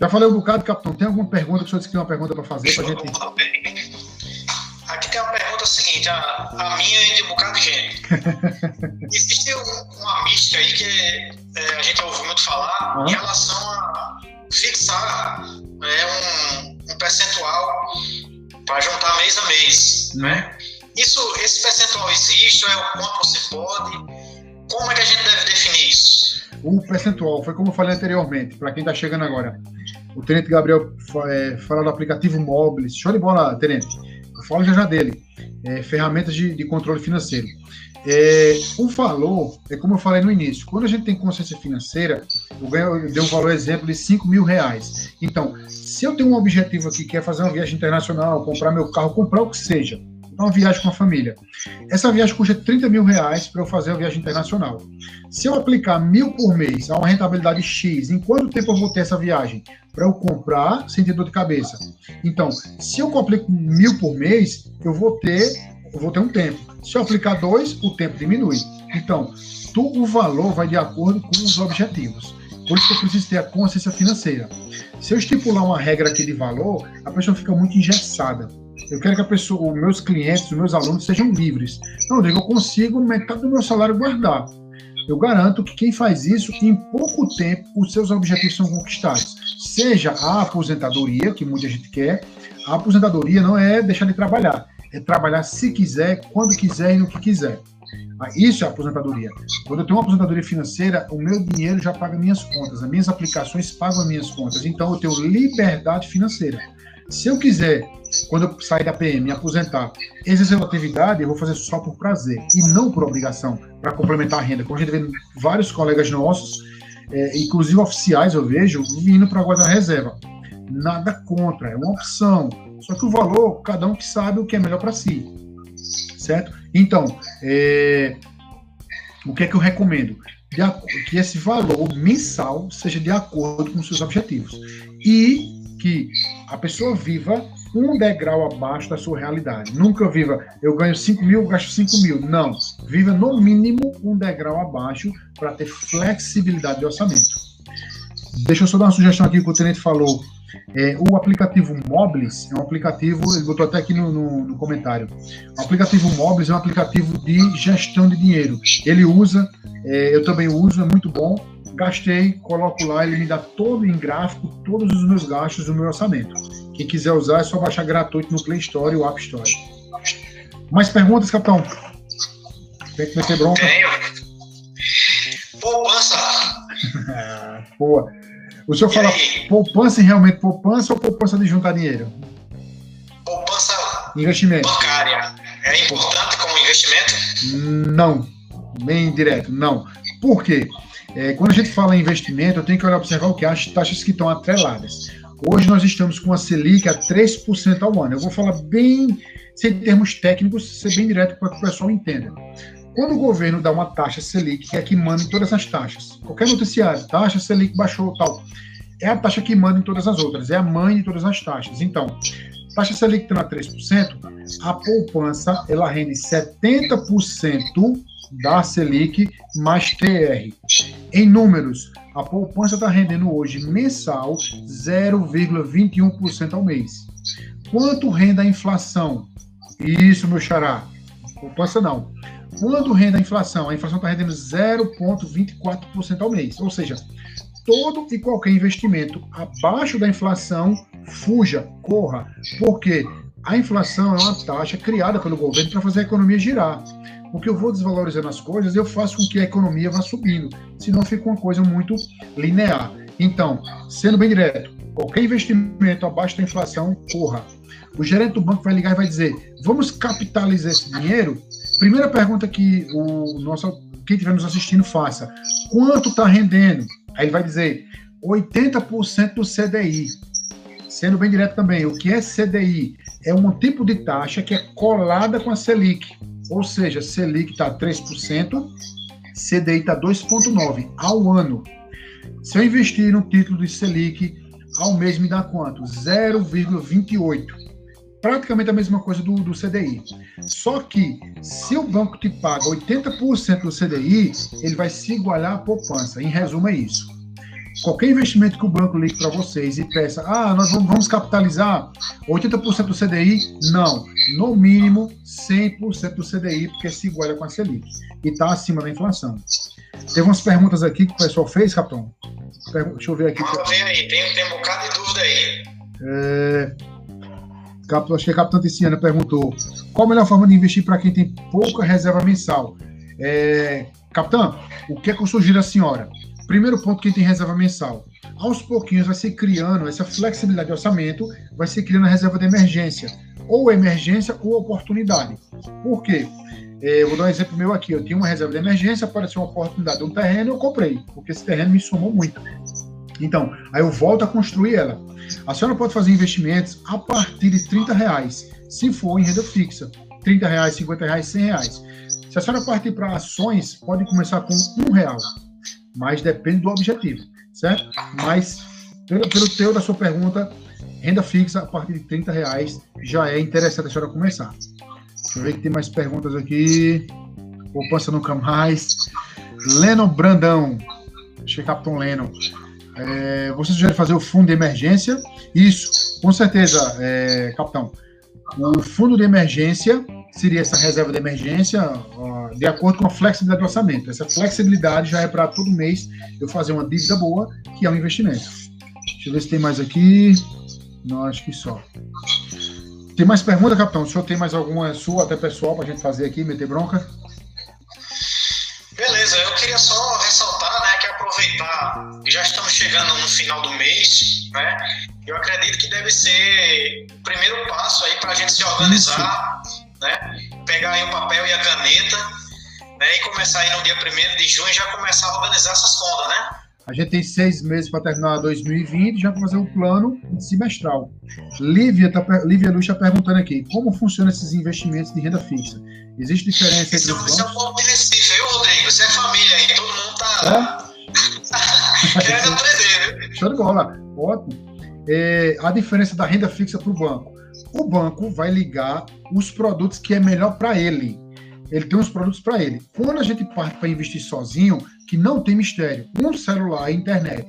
[0.00, 0.94] Já falei um bocado, capitão.
[0.94, 3.02] Tem alguma pergunta que o senhor disse que tem uma pergunta para fazer para gente?
[4.88, 8.02] Aqui tem uma pergunta seguinte, a, a minha é de um bocado de gente.
[9.14, 10.84] Existe uma mística aí que
[11.56, 13.06] é, a gente ouve muito falar uhum.
[13.06, 14.20] em relação a
[14.52, 15.42] fixar
[15.82, 17.92] é, um, um percentual
[18.66, 20.22] para juntar mês a mês, uhum.
[20.22, 20.58] né?
[20.96, 23.96] Isso, esse percentual existe, é o quanto você pode?
[24.70, 26.42] Como é que a gente deve definir isso?
[26.62, 29.58] O percentual, foi como eu falei anteriormente, para quem está chegando agora.
[30.14, 30.92] O Tenente Gabriel
[31.28, 32.86] é, fala do aplicativo móvel.
[32.88, 33.86] Show de bola, Tenente.
[34.36, 35.22] Eu falo já já dele.
[35.64, 37.46] É, ferramentas de, de, controle financeiro.
[38.04, 42.24] É, o valor, é como eu falei no início, quando a gente tem consciência financeira,
[42.60, 45.14] eu, ganho, eu dei um valor exemplo de 5 mil reais.
[45.22, 48.90] Então, se eu tenho um objetivo aqui, que é fazer uma viagem internacional, comprar meu
[48.90, 50.00] carro, comprar o que seja,
[50.38, 51.34] uma viagem com a família.
[51.90, 54.80] Essa viagem custa 30 mil reais para eu fazer a viagem internacional.
[55.30, 58.92] Se eu aplicar mil por mês a uma rentabilidade X, em quanto tempo eu vou
[58.92, 59.62] ter essa viagem?
[59.92, 61.78] Para eu comprar sem ter dor de cabeça.
[62.24, 65.52] Então, se eu aplico mil por mês, eu vou ter,
[65.92, 66.58] eu vou ter um tempo.
[66.82, 68.56] Se eu aplicar dois, o tempo diminui.
[68.94, 69.32] Então,
[69.72, 72.34] tu, o valor vai de acordo com os objetivos.
[72.68, 74.48] Por isso que eu preciso ter a consciência financeira.
[75.00, 78.48] Se eu estipular uma regra aqui de valor, a pessoa fica muito engessada.
[78.90, 81.80] Eu quero que a pessoa, os meus clientes, os meus alunos sejam livres.
[82.08, 84.46] Não, Rodrigo, eu consigo metade do meu salário guardar.
[85.08, 89.36] Eu garanto que quem faz isso, em pouco tempo, os seus objetivos são conquistados.
[89.58, 92.24] Seja a aposentadoria, que muita gente quer,
[92.66, 97.08] a aposentadoria não é deixar de trabalhar, é trabalhar se quiser, quando quiser e no
[97.08, 97.58] que quiser.
[98.20, 99.28] Ah, isso é aposentadoria.
[99.66, 103.08] Quando eu tenho uma aposentadoria financeira, o meu dinheiro já paga minhas contas, as minhas
[103.08, 104.64] aplicações pagam as minhas contas.
[104.64, 106.60] Então eu tenho liberdade financeira.
[107.08, 107.82] Se eu quiser,
[108.28, 109.92] quando eu sair da PM, me aposentar,
[110.24, 114.40] exercer uma atividade, eu vou fazer só por prazer e não por obrigação, para complementar
[114.40, 114.64] a renda.
[114.64, 116.62] Como a gente vê vários colegas nossos,
[117.10, 120.18] é, inclusive oficiais, eu vejo, vindo para guardar reserva.
[120.70, 122.48] Nada contra, é uma opção.
[122.80, 125.26] Só que o valor, cada um que sabe o que é melhor para si.
[126.18, 126.52] Certo?
[126.74, 127.04] Então,
[127.42, 128.16] é,
[129.26, 130.16] o que é que eu recomendo?
[131.08, 134.52] que esse valor mensal seja de acordo com seus objetivos
[135.00, 136.12] e que
[136.46, 139.76] a pessoa viva um degrau abaixo da sua realidade.
[139.76, 142.20] Nunca viva, eu ganho 5 mil, gasto 5 mil.
[142.20, 142.52] Não.
[142.86, 147.28] Viva no mínimo um degrau abaixo para ter flexibilidade de orçamento.
[148.46, 150.20] Deixa eu só dar uma sugestão aqui que o Tenente falou.
[150.76, 155.08] É, o aplicativo Mobilis é um aplicativo, ele botou até aqui no, no, no comentário.
[155.58, 158.60] O aplicativo Mobilis é um aplicativo de gestão de dinheiro.
[158.86, 159.48] Ele usa,
[159.84, 161.36] é, eu também uso, é muito bom.
[161.74, 165.84] Gastei, coloco lá, ele me dá todo em gráfico, todos os meus gastos do meu
[165.84, 166.34] orçamento.
[166.74, 169.50] Quem quiser usar é só baixar gratuito no Play Store ou App Store.
[170.70, 171.62] Mais perguntas, capitão?
[172.96, 173.60] Tem que meter bronca?
[173.66, 173.88] Tenho.
[175.60, 176.18] Poupança.
[177.78, 178.10] Boa.
[178.66, 179.12] O senhor fala
[179.48, 182.12] poupança e realmente poupança ou poupança de juntar dinheiro?
[183.24, 184.68] Poupança investimento.
[184.68, 185.34] bancária.
[185.64, 187.14] É importante como investimento?
[187.90, 188.28] Não.
[188.84, 189.86] Bem direto, não.
[190.20, 190.68] Por quê?
[191.14, 193.44] É, quando a gente fala em investimento, eu tenho que olhar observar o que?
[193.44, 195.10] As taxas que estão atreladas.
[195.46, 198.14] Hoje nós estamos com a Selic a 3% ao ano.
[198.14, 199.18] Eu vou falar bem,
[199.54, 202.32] sem termos técnicos, ser bem direto para que o pessoal entenda.
[202.94, 206.18] Quando o governo dá uma taxa Selic, que é que manda em todas as taxas,
[206.24, 208.42] qualquer noticiário, taxa Selic baixou tal,
[209.00, 211.40] é a taxa que manda em todas as outras, é a mãe de todas as
[211.42, 211.80] taxas.
[211.80, 212.06] Então,
[212.74, 214.16] taxa Selic está a 3%,
[214.62, 218.02] a poupança ela rende 70%
[218.40, 220.54] da Selic mais TR.
[221.12, 227.08] Em números, a poupança está rendendo hoje mensal 0,21% ao mês.
[227.70, 229.26] Quanto rende a inflação?
[229.80, 230.84] Isso, meu xará.
[231.40, 232.12] Poupança não.
[232.58, 233.68] Quanto rende a inflação?
[233.68, 236.60] A inflação está rendendo 0,24% ao mês.
[236.60, 236.94] Ou seja,
[237.64, 240.74] todo e qualquer investimento abaixo da inflação,
[241.06, 242.30] fuja, corra.
[242.58, 243.04] Porque
[243.44, 246.82] a inflação é uma taxa criada pelo governo para fazer a economia girar.
[247.32, 250.50] Porque eu vou desvalorizando as coisas, eu faço com que a economia vá subindo.
[250.78, 251.96] Senão fica uma coisa muito
[252.36, 252.92] linear.
[253.18, 257.44] Então, sendo bem direto, qualquer investimento abaixo da inflação, corra.
[257.98, 259.34] O gerente do banco vai ligar e vai dizer:
[259.64, 261.40] vamos capitalizar esse dinheiro?
[261.78, 265.32] Primeira pergunta que o nosso quem estiver nos assistindo faça:
[265.70, 266.86] quanto está rendendo?
[267.14, 267.86] Aí ele vai dizer
[268.24, 270.06] 80% do CDI.
[270.92, 272.98] Sendo bem direto também, o que é CDI?
[273.24, 276.06] É um tipo de taxa que é colada com a Selic.
[276.50, 278.68] Ou seja, Selic está 3%,
[279.34, 281.64] CDI está 2,9% ao ano.
[282.42, 284.36] Se eu investir no título de Selic,
[284.76, 285.82] ao mês me dá quanto?
[285.82, 287.46] 0,28.
[288.20, 290.02] Praticamente a mesma coisa do, do CDI.
[290.42, 294.30] Só que, se o banco te paga 80% do CDI,
[294.60, 296.22] ele vai se igualar à poupança.
[296.22, 297.21] Em resumo, é isso.
[297.82, 301.90] Qualquer investimento que o banco ligue para vocês e peça, ah, nós vamos, capitalizar
[302.28, 304.06] 80% do CDI, não.
[304.36, 307.84] No mínimo 100% do CDI, porque se iguala com a Selic.
[308.22, 309.36] E está acima da inflação.
[310.14, 312.14] Teve umas perguntas aqui que o pessoal fez, Capitão.
[312.72, 313.42] Deixa eu ver aqui.
[313.42, 315.64] Manda ver aí, tem, tem um bocado de dúvida aí.
[316.04, 316.76] É,
[317.88, 319.54] Capitão, acho que a Capitã Tiziana perguntou:
[319.92, 322.76] qual a melhor forma de investir para quem tem pouca reserva mensal?
[323.18, 324.56] É, Capitã,
[324.88, 326.08] o que é que eu sugiro à senhora?
[326.46, 328.06] Primeiro ponto, quem tem reserva mensal.
[328.36, 332.46] Aos pouquinhos vai se criando essa flexibilidade de orçamento, vai se criando a reserva de
[332.46, 333.10] emergência.
[333.48, 335.36] Ou emergência ou oportunidade.
[335.82, 336.26] Por quê?
[336.80, 337.92] É, vou dar um exemplo meu aqui.
[337.92, 341.32] Eu tinha uma reserva de emergência, apareceu uma oportunidade de um terreno, eu comprei, porque
[341.32, 342.40] esse terreno me somou muito.
[343.20, 345.00] Então, aí eu volto a construir ela.
[345.46, 349.90] A senhora pode fazer investimentos a partir de 30 reais, se for em renda fixa.
[350.24, 351.84] 30 reais, 50 reais, 100 reais.
[352.30, 354.54] Se a senhora partir para ações, pode começar com
[354.88, 355.16] um real
[355.96, 357.22] mas depende do objetivo,
[357.52, 357.90] certo?
[358.22, 358.60] Mas,
[359.08, 360.52] pelo, pelo teu da sua pergunta,
[361.00, 364.54] renda fixa a partir de 30 reais já é interessante a senhora começar.
[365.24, 367.06] Deixa eu ver que tem mais perguntas aqui.
[367.72, 368.96] Poupança nunca mais.
[369.80, 370.78] Lennon Brandão.
[371.46, 372.30] Que é Capitão Lennon.
[372.96, 375.20] É, você sugere fazer o fundo de emergência?
[375.54, 377.90] Isso, com certeza, é, capitão.
[378.58, 381.82] O fundo de emergência seria essa reserva de emergência
[382.56, 384.10] de acordo com a flexibilidade do orçamento.
[384.10, 386.08] Essa flexibilidade já é para todo mês
[386.40, 388.44] eu fazer uma dívida boa, que é um investimento.
[389.14, 390.34] Deixa eu ver se tem mais aqui.
[391.04, 391.82] Não, acho que só.
[393.16, 394.02] Tem mais pergunta, capitão?
[394.02, 397.06] O senhor tem mais alguma sua, até pessoal, para a gente fazer aqui, meter bronca?
[398.96, 403.70] Beleza, eu queria só ressaltar, né, que aproveitar que já estamos chegando no final do
[403.70, 404.78] mês né?
[405.26, 409.62] Eu acredito que deve ser o primeiro passo aí para a gente se organizar,
[410.02, 410.18] né?
[410.66, 412.16] Pegar aí o papel e a caneta,
[412.98, 413.16] né?
[413.16, 416.62] E começar aí no dia 1 de junho já começar a organizar essas contas, né?
[416.86, 421.12] A gente tem seis meses para terminar 2020 já fazer um plano semestral.
[421.60, 425.80] Lívia, tá, Lívia Luz está perguntando aqui, como funcionam esses investimentos de renda fixa?
[426.18, 427.32] Existe diferença entre os bancos?
[427.32, 428.90] Você é um pouco de Recife, viu, Rodrigo?
[428.90, 430.94] Você é família aí, todo mundo tá
[432.18, 432.20] é?
[432.20, 433.36] querendo aprender, viu?
[433.36, 434.72] Show de bola, ótimo.
[435.08, 437.31] É, a diferença da renda fixa para o banco.
[437.74, 441.18] O banco vai ligar os produtos que é melhor para ele.
[441.70, 442.82] Ele tem uns produtos para ele.
[442.94, 447.46] Quando a gente parte para investir sozinho, que não tem mistério, um celular e internet,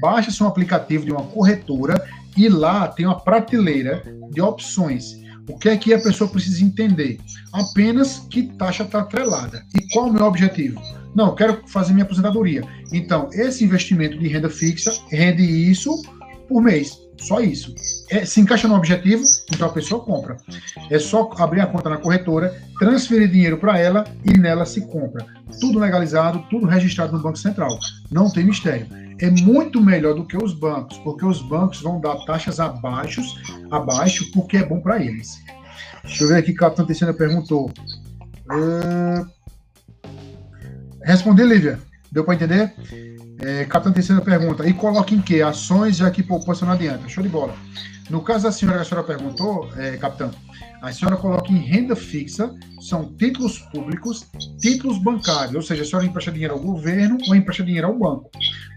[0.00, 2.04] baixa-se um aplicativo de uma corretora
[2.36, 4.02] e lá tem uma prateleira
[4.32, 5.22] de opções.
[5.48, 7.20] O que é que a pessoa precisa entender?
[7.52, 9.64] Apenas que taxa está atrelada.
[9.74, 10.80] E qual o meu objetivo?
[11.14, 12.62] Não, quero fazer minha aposentadoria.
[12.92, 16.02] Então, esse investimento de renda fixa rende isso
[16.48, 16.98] por mês.
[17.20, 17.74] Só isso.
[18.10, 20.36] É, se encaixa no objetivo, então a pessoa compra.
[20.90, 25.26] É só abrir a conta na corretora, transferir dinheiro para ela e nela se compra.
[25.60, 27.78] Tudo legalizado, tudo registrado no Banco Central.
[28.10, 28.86] Não tem mistério.
[29.20, 33.22] É muito melhor do que os bancos, porque os bancos vão dar taxas abaixo,
[33.70, 35.38] abaixo porque é bom para eles.
[36.02, 37.70] Deixa eu ver aqui, Capitão Teixeira perguntou.
[38.50, 39.26] Uh...
[41.02, 41.78] Respondi, Lívia.
[42.10, 42.72] Deu para entender?
[43.40, 45.42] É, Capitão Terceira pergunta, e coloca em que?
[45.42, 47.08] Ações, já que poupança não adianta.
[47.08, 47.54] Show de bola.
[48.10, 50.30] No caso da senhora que a senhora perguntou, é, capitão,
[50.82, 54.26] a senhora coloca em renda fixa, são títulos públicos,
[54.60, 58.30] títulos bancários, ou seja, a senhora empresta dinheiro ao governo ou empresta dinheiro ao banco,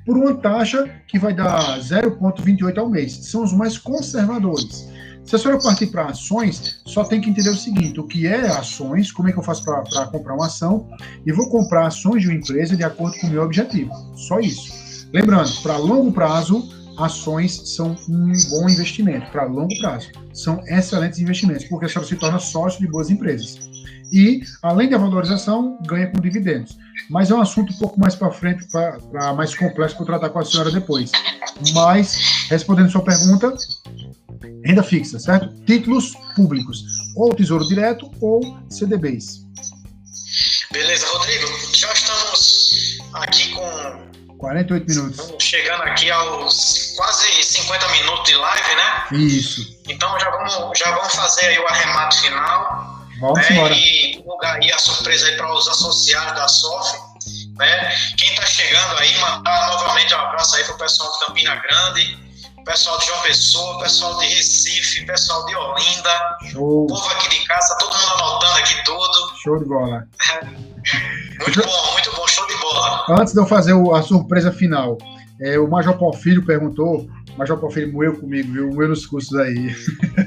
[0.05, 3.13] por uma taxa que vai dar 0,28 ao mês.
[3.25, 4.87] São os mais conservadores.
[5.25, 8.47] Se a senhora partir para ações, só tem que entender o seguinte: o que é
[8.47, 10.87] ações, como é que eu faço para comprar uma ação,
[11.25, 13.91] e vou comprar ações de uma empresa de acordo com o meu objetivo.
[14.15, 14.71] Só isso.
[15.13, 19.29] Lembrando, para longo prazo, ações são um bom investimento.
[19.31, 23.57] Para longo prazo, são excelentes investimentos, porque a senhora se torna sócio de boas empresas.
[24.11, 26.77] E, além da valorização, ganha com dividendos.
[27.09, 30.39] Mas é um assunto um pouco mais para frente, para mais complexo, para tratar com
[30.39, 31.11] a senhora depois.
[31.73, 33.53] Mas, respondendo sua pergunta,
[34.63, 35.53] renda fixa, certo?
[35.65, 36.83] Títulos públicos,
[37.15, 39.45] ou Tesouro Direto ou CDBs.
[40.71, 45.33] Beleza, Rodrigo, já estamos aqui com 48 minutos.
[45.39, 49.07] Chegando aqui aos quase 50 minutos de live, né?
[49.11, 49.79] Isso.
[49.87, 52.97] Então já vamos, já vamos fazer aí o arremate final.
[53.21, 53.47] Vamos né?
[53.51, 53.73] embora.
[53.73, 56.97] E divulgar aí a surpresa aí para os associados da SOF.
[57.57, 57.95] Né?
[58.17, 62.27] Quem está chegando aí, mandar novamente um abraço aí para o pessoal de Campina Grande
[62.67, 66.85] pessoal de João Pessoa, pessoal de Recife, pessoal de Olinda, Show.
[66.85, 69.31] povo aqui de casa, todo mundo anotando aqui tudo.
[69.41, 70.05] Show de bola.
[71.39, 73.05] muito bom, muito bom, show de bola.
[73.21, 74.97] Antes de eu fazer a surpresa final,
[75.41, 78.71] é, o Major Porfírio perguntou, o Major Porfírio moeu comigo, viu?
[78.71, 79.75] Moeu nos cursos aí.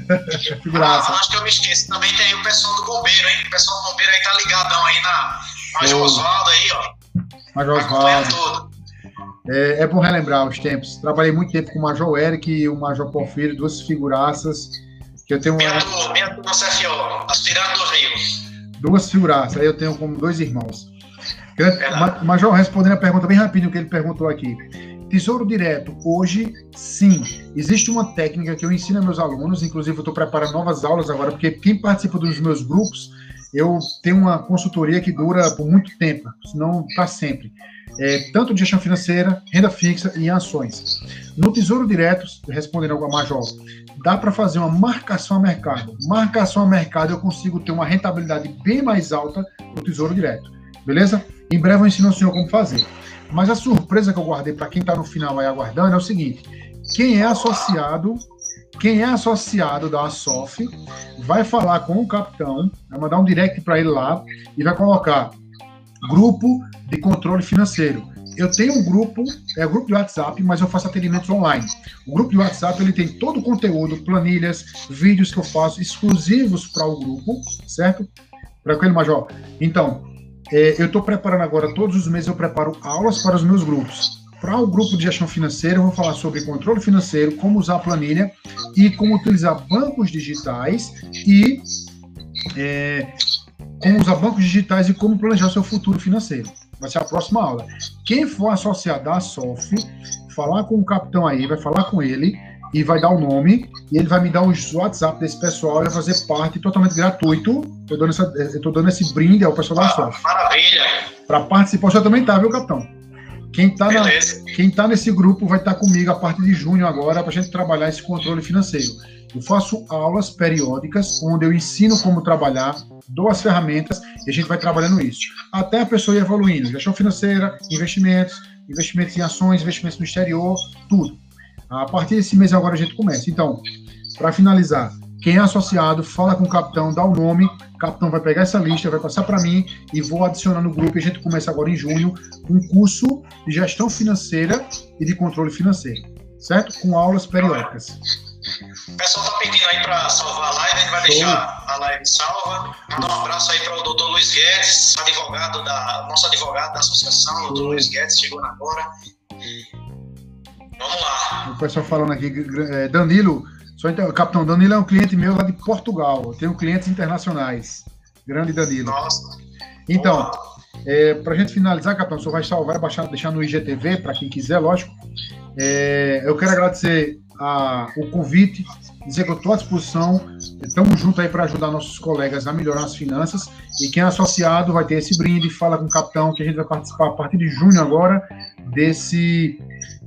[0.75, 3.43] ah, acho que eu me esqueci, também tem o pessoal do bombeiro, hein?
[3.45, 5.41] O pessoal do bombeiro aí tá ligadão aí na
[5.81, 6.93] Major Osvaldo aí, ó.
[7.55, 8.71] Major Osvaldo.
[9.49, 10.97] É, é bom relembrar os tempos.
[10.97, 14.69] Trabalhei muito tempo com o Major Eric e o Major Porfírio, duas figuraças.
[15.27, 16.11] Que eu tenho uma...
[16.13, 18.09] minha turma CFO, aspirante do Rio.
[18.79, 20.89] Duas figuraças, aí eu tenho como dois irmãos.
[22.23, 24.55] Major, respondendo a pergunta bem rapidinho que ele perguntou aqui.
[25.11, 27.21] Tesouro Direto, hoje, sim,
[27.53, 31.09] existe uma técnica que eu ensino a meus alunos, inclusive eu estou preparando novas aulas
[31.09, 33.11] agora, porque quem participa dos meus grupos,
[33.53, 37.51] eu tenho uma consultoria que dura por muito tempo, senão está sempre
[37.99, 41.33] é, tanto de gestão financeira, renda fixa e ações.
[41.37, 43.41] No Tesouro Direto, respondendo ao Major,
[44.03, 45.95] dá para fazer uma marcação a mercado.
[46.07, 49.45] Marcação a mercado, eu consigo ter uma rentabilidade bem mais alta
[49.75, 50.51] no Tesouro Direto.
[50.85, 51.23] Beleza?
[51.51, 52.85] Em breve eu ensino ao senhor como fazer.
[53.31, 56.01] Mas a surpresa que eu guardei para quem está no final aí aguardando é o
[56.01, 56.43] seguinte:
[56.95, 58.15] quem é associado,
[58.79, 60.67] quem é associado da ASOF,
[61.19, 64.23] vai falar com o capitão, vai mandar um direct para ele lá
[64.57, 65.31] e vai colocar
[66.09, 66.47] grupo
[66.89, 68.09] de controle financeiro.
[68.37, 69.23] Eu tenho um grupo,
[69.57, 71.65] é um grupo de WhatsApp, mas eu faço atendimentos online.
[72.07, 76.67] O grupo de WhatsApp ele tem todo o conteúdo, planilhas, vídeos que eu faço exclusivos
[76.67, 78.07] para o grupo, certo?
[78.63, 79.27] Para aquele major.
[79.59, 80.10] Então,
[80.51, 84.21] é, eu estou preparando agora, todos os meses eu preparo aulas para os meus grupos.
[84.39, 87.79] Para o grupo de gestão financeira, eu vou falar sobre controle financeiro, como usar a
[87.79, 88.31] planilha
[88.75, 91.61] e como utilizar bancos digitais e
[92.57, 93.07] é,
[93.79, 96.49] como usar bancos digitais e como planejar seu futuro financeiro.
[96.79, 97.67] Vai ser a próxima aula.
[98.05, 99.75] Quem for associado à SOF,
[100.35, 102.35] falar com o capitão aí, vai falar com ele
[102.73, 105.83] e vai dar o nome e ele vai me dar os WhatsApp desse pessoal e
[105.85, 107.61] vai fazer parte totalmente gratuito.
[107.89, 110.23] Eu dando, essa, eu dando esse brinde ao pessoal da ah, SOF.
[110.23, 110.83] Maravilha!
[111.27, 112.87] Para participar, você também tá, viu, capitão?
[113.53, 113.89] Quem está
[114.55, 117.33] quem tá nesse grupo vai estar tá comigo a partir de junho agora para a
[117.33, 118.91] gente trabalhar esse controle financeiro.
[119.35, 122.75] Eu faço aulas periódicas onde eu ensino como trabalhar,
[123.09, 125.21] dou as ferramentas e a gente vai trabalhando isso.
[125.51, 126.69] Até a pessoa ir evoluindo.
[126.69, 130.57] Gestão financeira, investimentos, investimentos em ações, investimentos no exterior,
[130.89, 131.17] tudo.
[131.71, 133.29] A partir desse mês agora a gente começa.
[133.29, 133.61] Então,
[134.17, 134.91] para finalizar,
[135.23, 138.57] quem é associado, fala com o capitão, dá o nome, o capitão vai pegar essa
[138.57, 140.97] lista, vai passar para mim e vou adicionar no grupo.
[140.97, 142.13] A gente começa agora em junho
[142.49, 144.67] um curso de gestão financeira
[144.99, 146.01] e de controle financeiro,
[146.39, 146.77] certo?
[146.81, 147.97] Com aulas periódicas.
[148.89, 152.05] O pessoal tá pedindo aí para salvar a live, a gente vai deixar a live
[152.05, 152.75] salva.
[152.89, 157.43] Mandar um abraço aí para o doutor Luiz Guedes, advogado da, nosso advogado da associação,
[157.43, 158.89] o doutor Luiz Guedes, chegou agora.
[160.81, 161.51] Vamos lá.
[161.51, 162.33] O pessoal falando aqui,
[162.71, 163.45] é, Danilo,
[163.77, 166.23] só então, Capitão Danilo é um cliente meu lá de Portugal.
[166.25, 167.85] Eu tenho clientes internacionais.
[168.27, 168.91] Grande Danilo.
[168.91, 169.37] Nossa.
[169.87, 170.31] Então,
[170.85, 174.13] é, para a gente finalizar, Capitão, o senhor vai salvar, baixar, deixar no IGTV, para
[174.13, 174.93] quem quiser, lógico.
[175.57, 178.63] É, eu quero agradecer a, o convite,
[179.05, 180.21] dizer que eu estou à disposição.
[180.63, 183.49] Estamos juntos aí para ajudar nossos colegas a melhorar as finanças.
[183.81, 185.49] E quem é associado vai ter esse brinde.
[185.49, 188.21] Fala com o capitão que a gente vai participar a partir de junho agora
[188.73, 189.59] desse,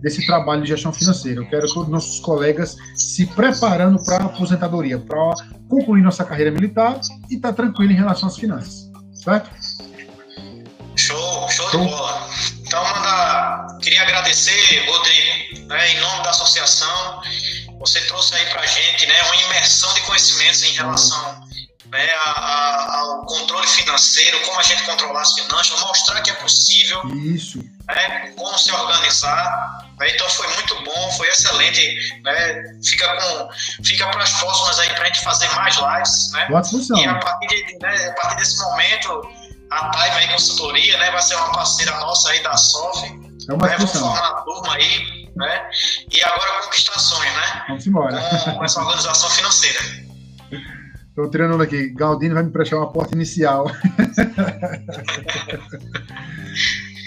[0.05, 1.41] desse trabalho de gestão financeira.
[1.41, 5.33] Eu quero todos os nossos colegas se preparando para a aposentadoria, para
[5.67, 7.01] concluir nossa carreira militar
[7.31, 8.91] e estar tá tranquilo em relação às finanças.
[9.15, 9.51] Certo?
[10.95, 12.29] Show, show de bola.
[12.61, 12.85] Então,
[13.81, 17.23] queria agradecer, Rodrigo, né, em nome da associação.
[17.81, 21.41] Você trouxe aí para a gente né, uma imersão de conhecimentos em relação
[21.87, 26.35] né, a, a, ao controle financeiro, como a gente controlar as finanças, mostrar que é
[26.35, 27.01] possível.
[27.15, 27.59] Isso.
[27.89, 29.89] Né, como se organizar.
[29.99, 32.21] Né, então foi muito bom, foi excelente.
[32.23, 33.49] Né, fica com,
[33.85, 36.33] fica para as próximas aí para a gente fazer mais lives.
[36.33, 36.99] Né, Boa discussão.
[36.99, 39.29] E a partir, de, né, a partir desse momento,
[39.71, 43.25] a Time aí Consultoria né, vai ser uma parceira nossa aí da SOF.
[43.49, 45.71] É uma né, Vamos formar a turma aí, né?
[46.11, 47.65] E agora conquistar sonhos, né?
[47.69, 48.19] Vamos embora.
[48.55, 49.81] Com essa organização financeira.
[51.09, 51.91] Estou treinando aqui.
[51.91, 53.67] Galdino vai me prestar uma porta inicial.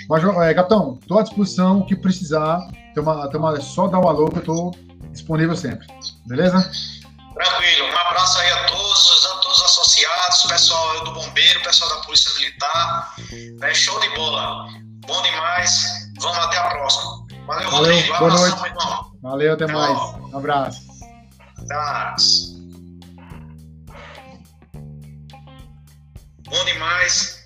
[0.10, 1.80] Mas, é, capitão, estou à disposição.
[1.80, 2.60] O que precisar,
[2.95, 4.76] toma, toma, só dar o um alô que eu estou
[5.12, 5.86] disponível sempre.
[6.26, 6.60] Beleza?
[7.34, 7.88] Tranquilo.
[7.88, 12.34] Um abraço aí a todos, a todos os associados, pessoal do Bombeiro, pessoal da Polícia
[12.36, 13.16] Militar.
[13.62, 14.68] É show de bola.
[15.05, 16.10] Bom demais.
[16.20, 17.28] Vamos até a próxima.
[17.45, 18.18] Valeu, Valeu Rodrigo.
[18.18, 18.58] Boa noite.
[19.22, 19.97] Valeu, até, até mais.
[19.97, 20.30] Logo.
[20.30, 20.82] Um abraço.
[21.60, 22.58] Abraço.
[26.49, 27.36] Bom demais.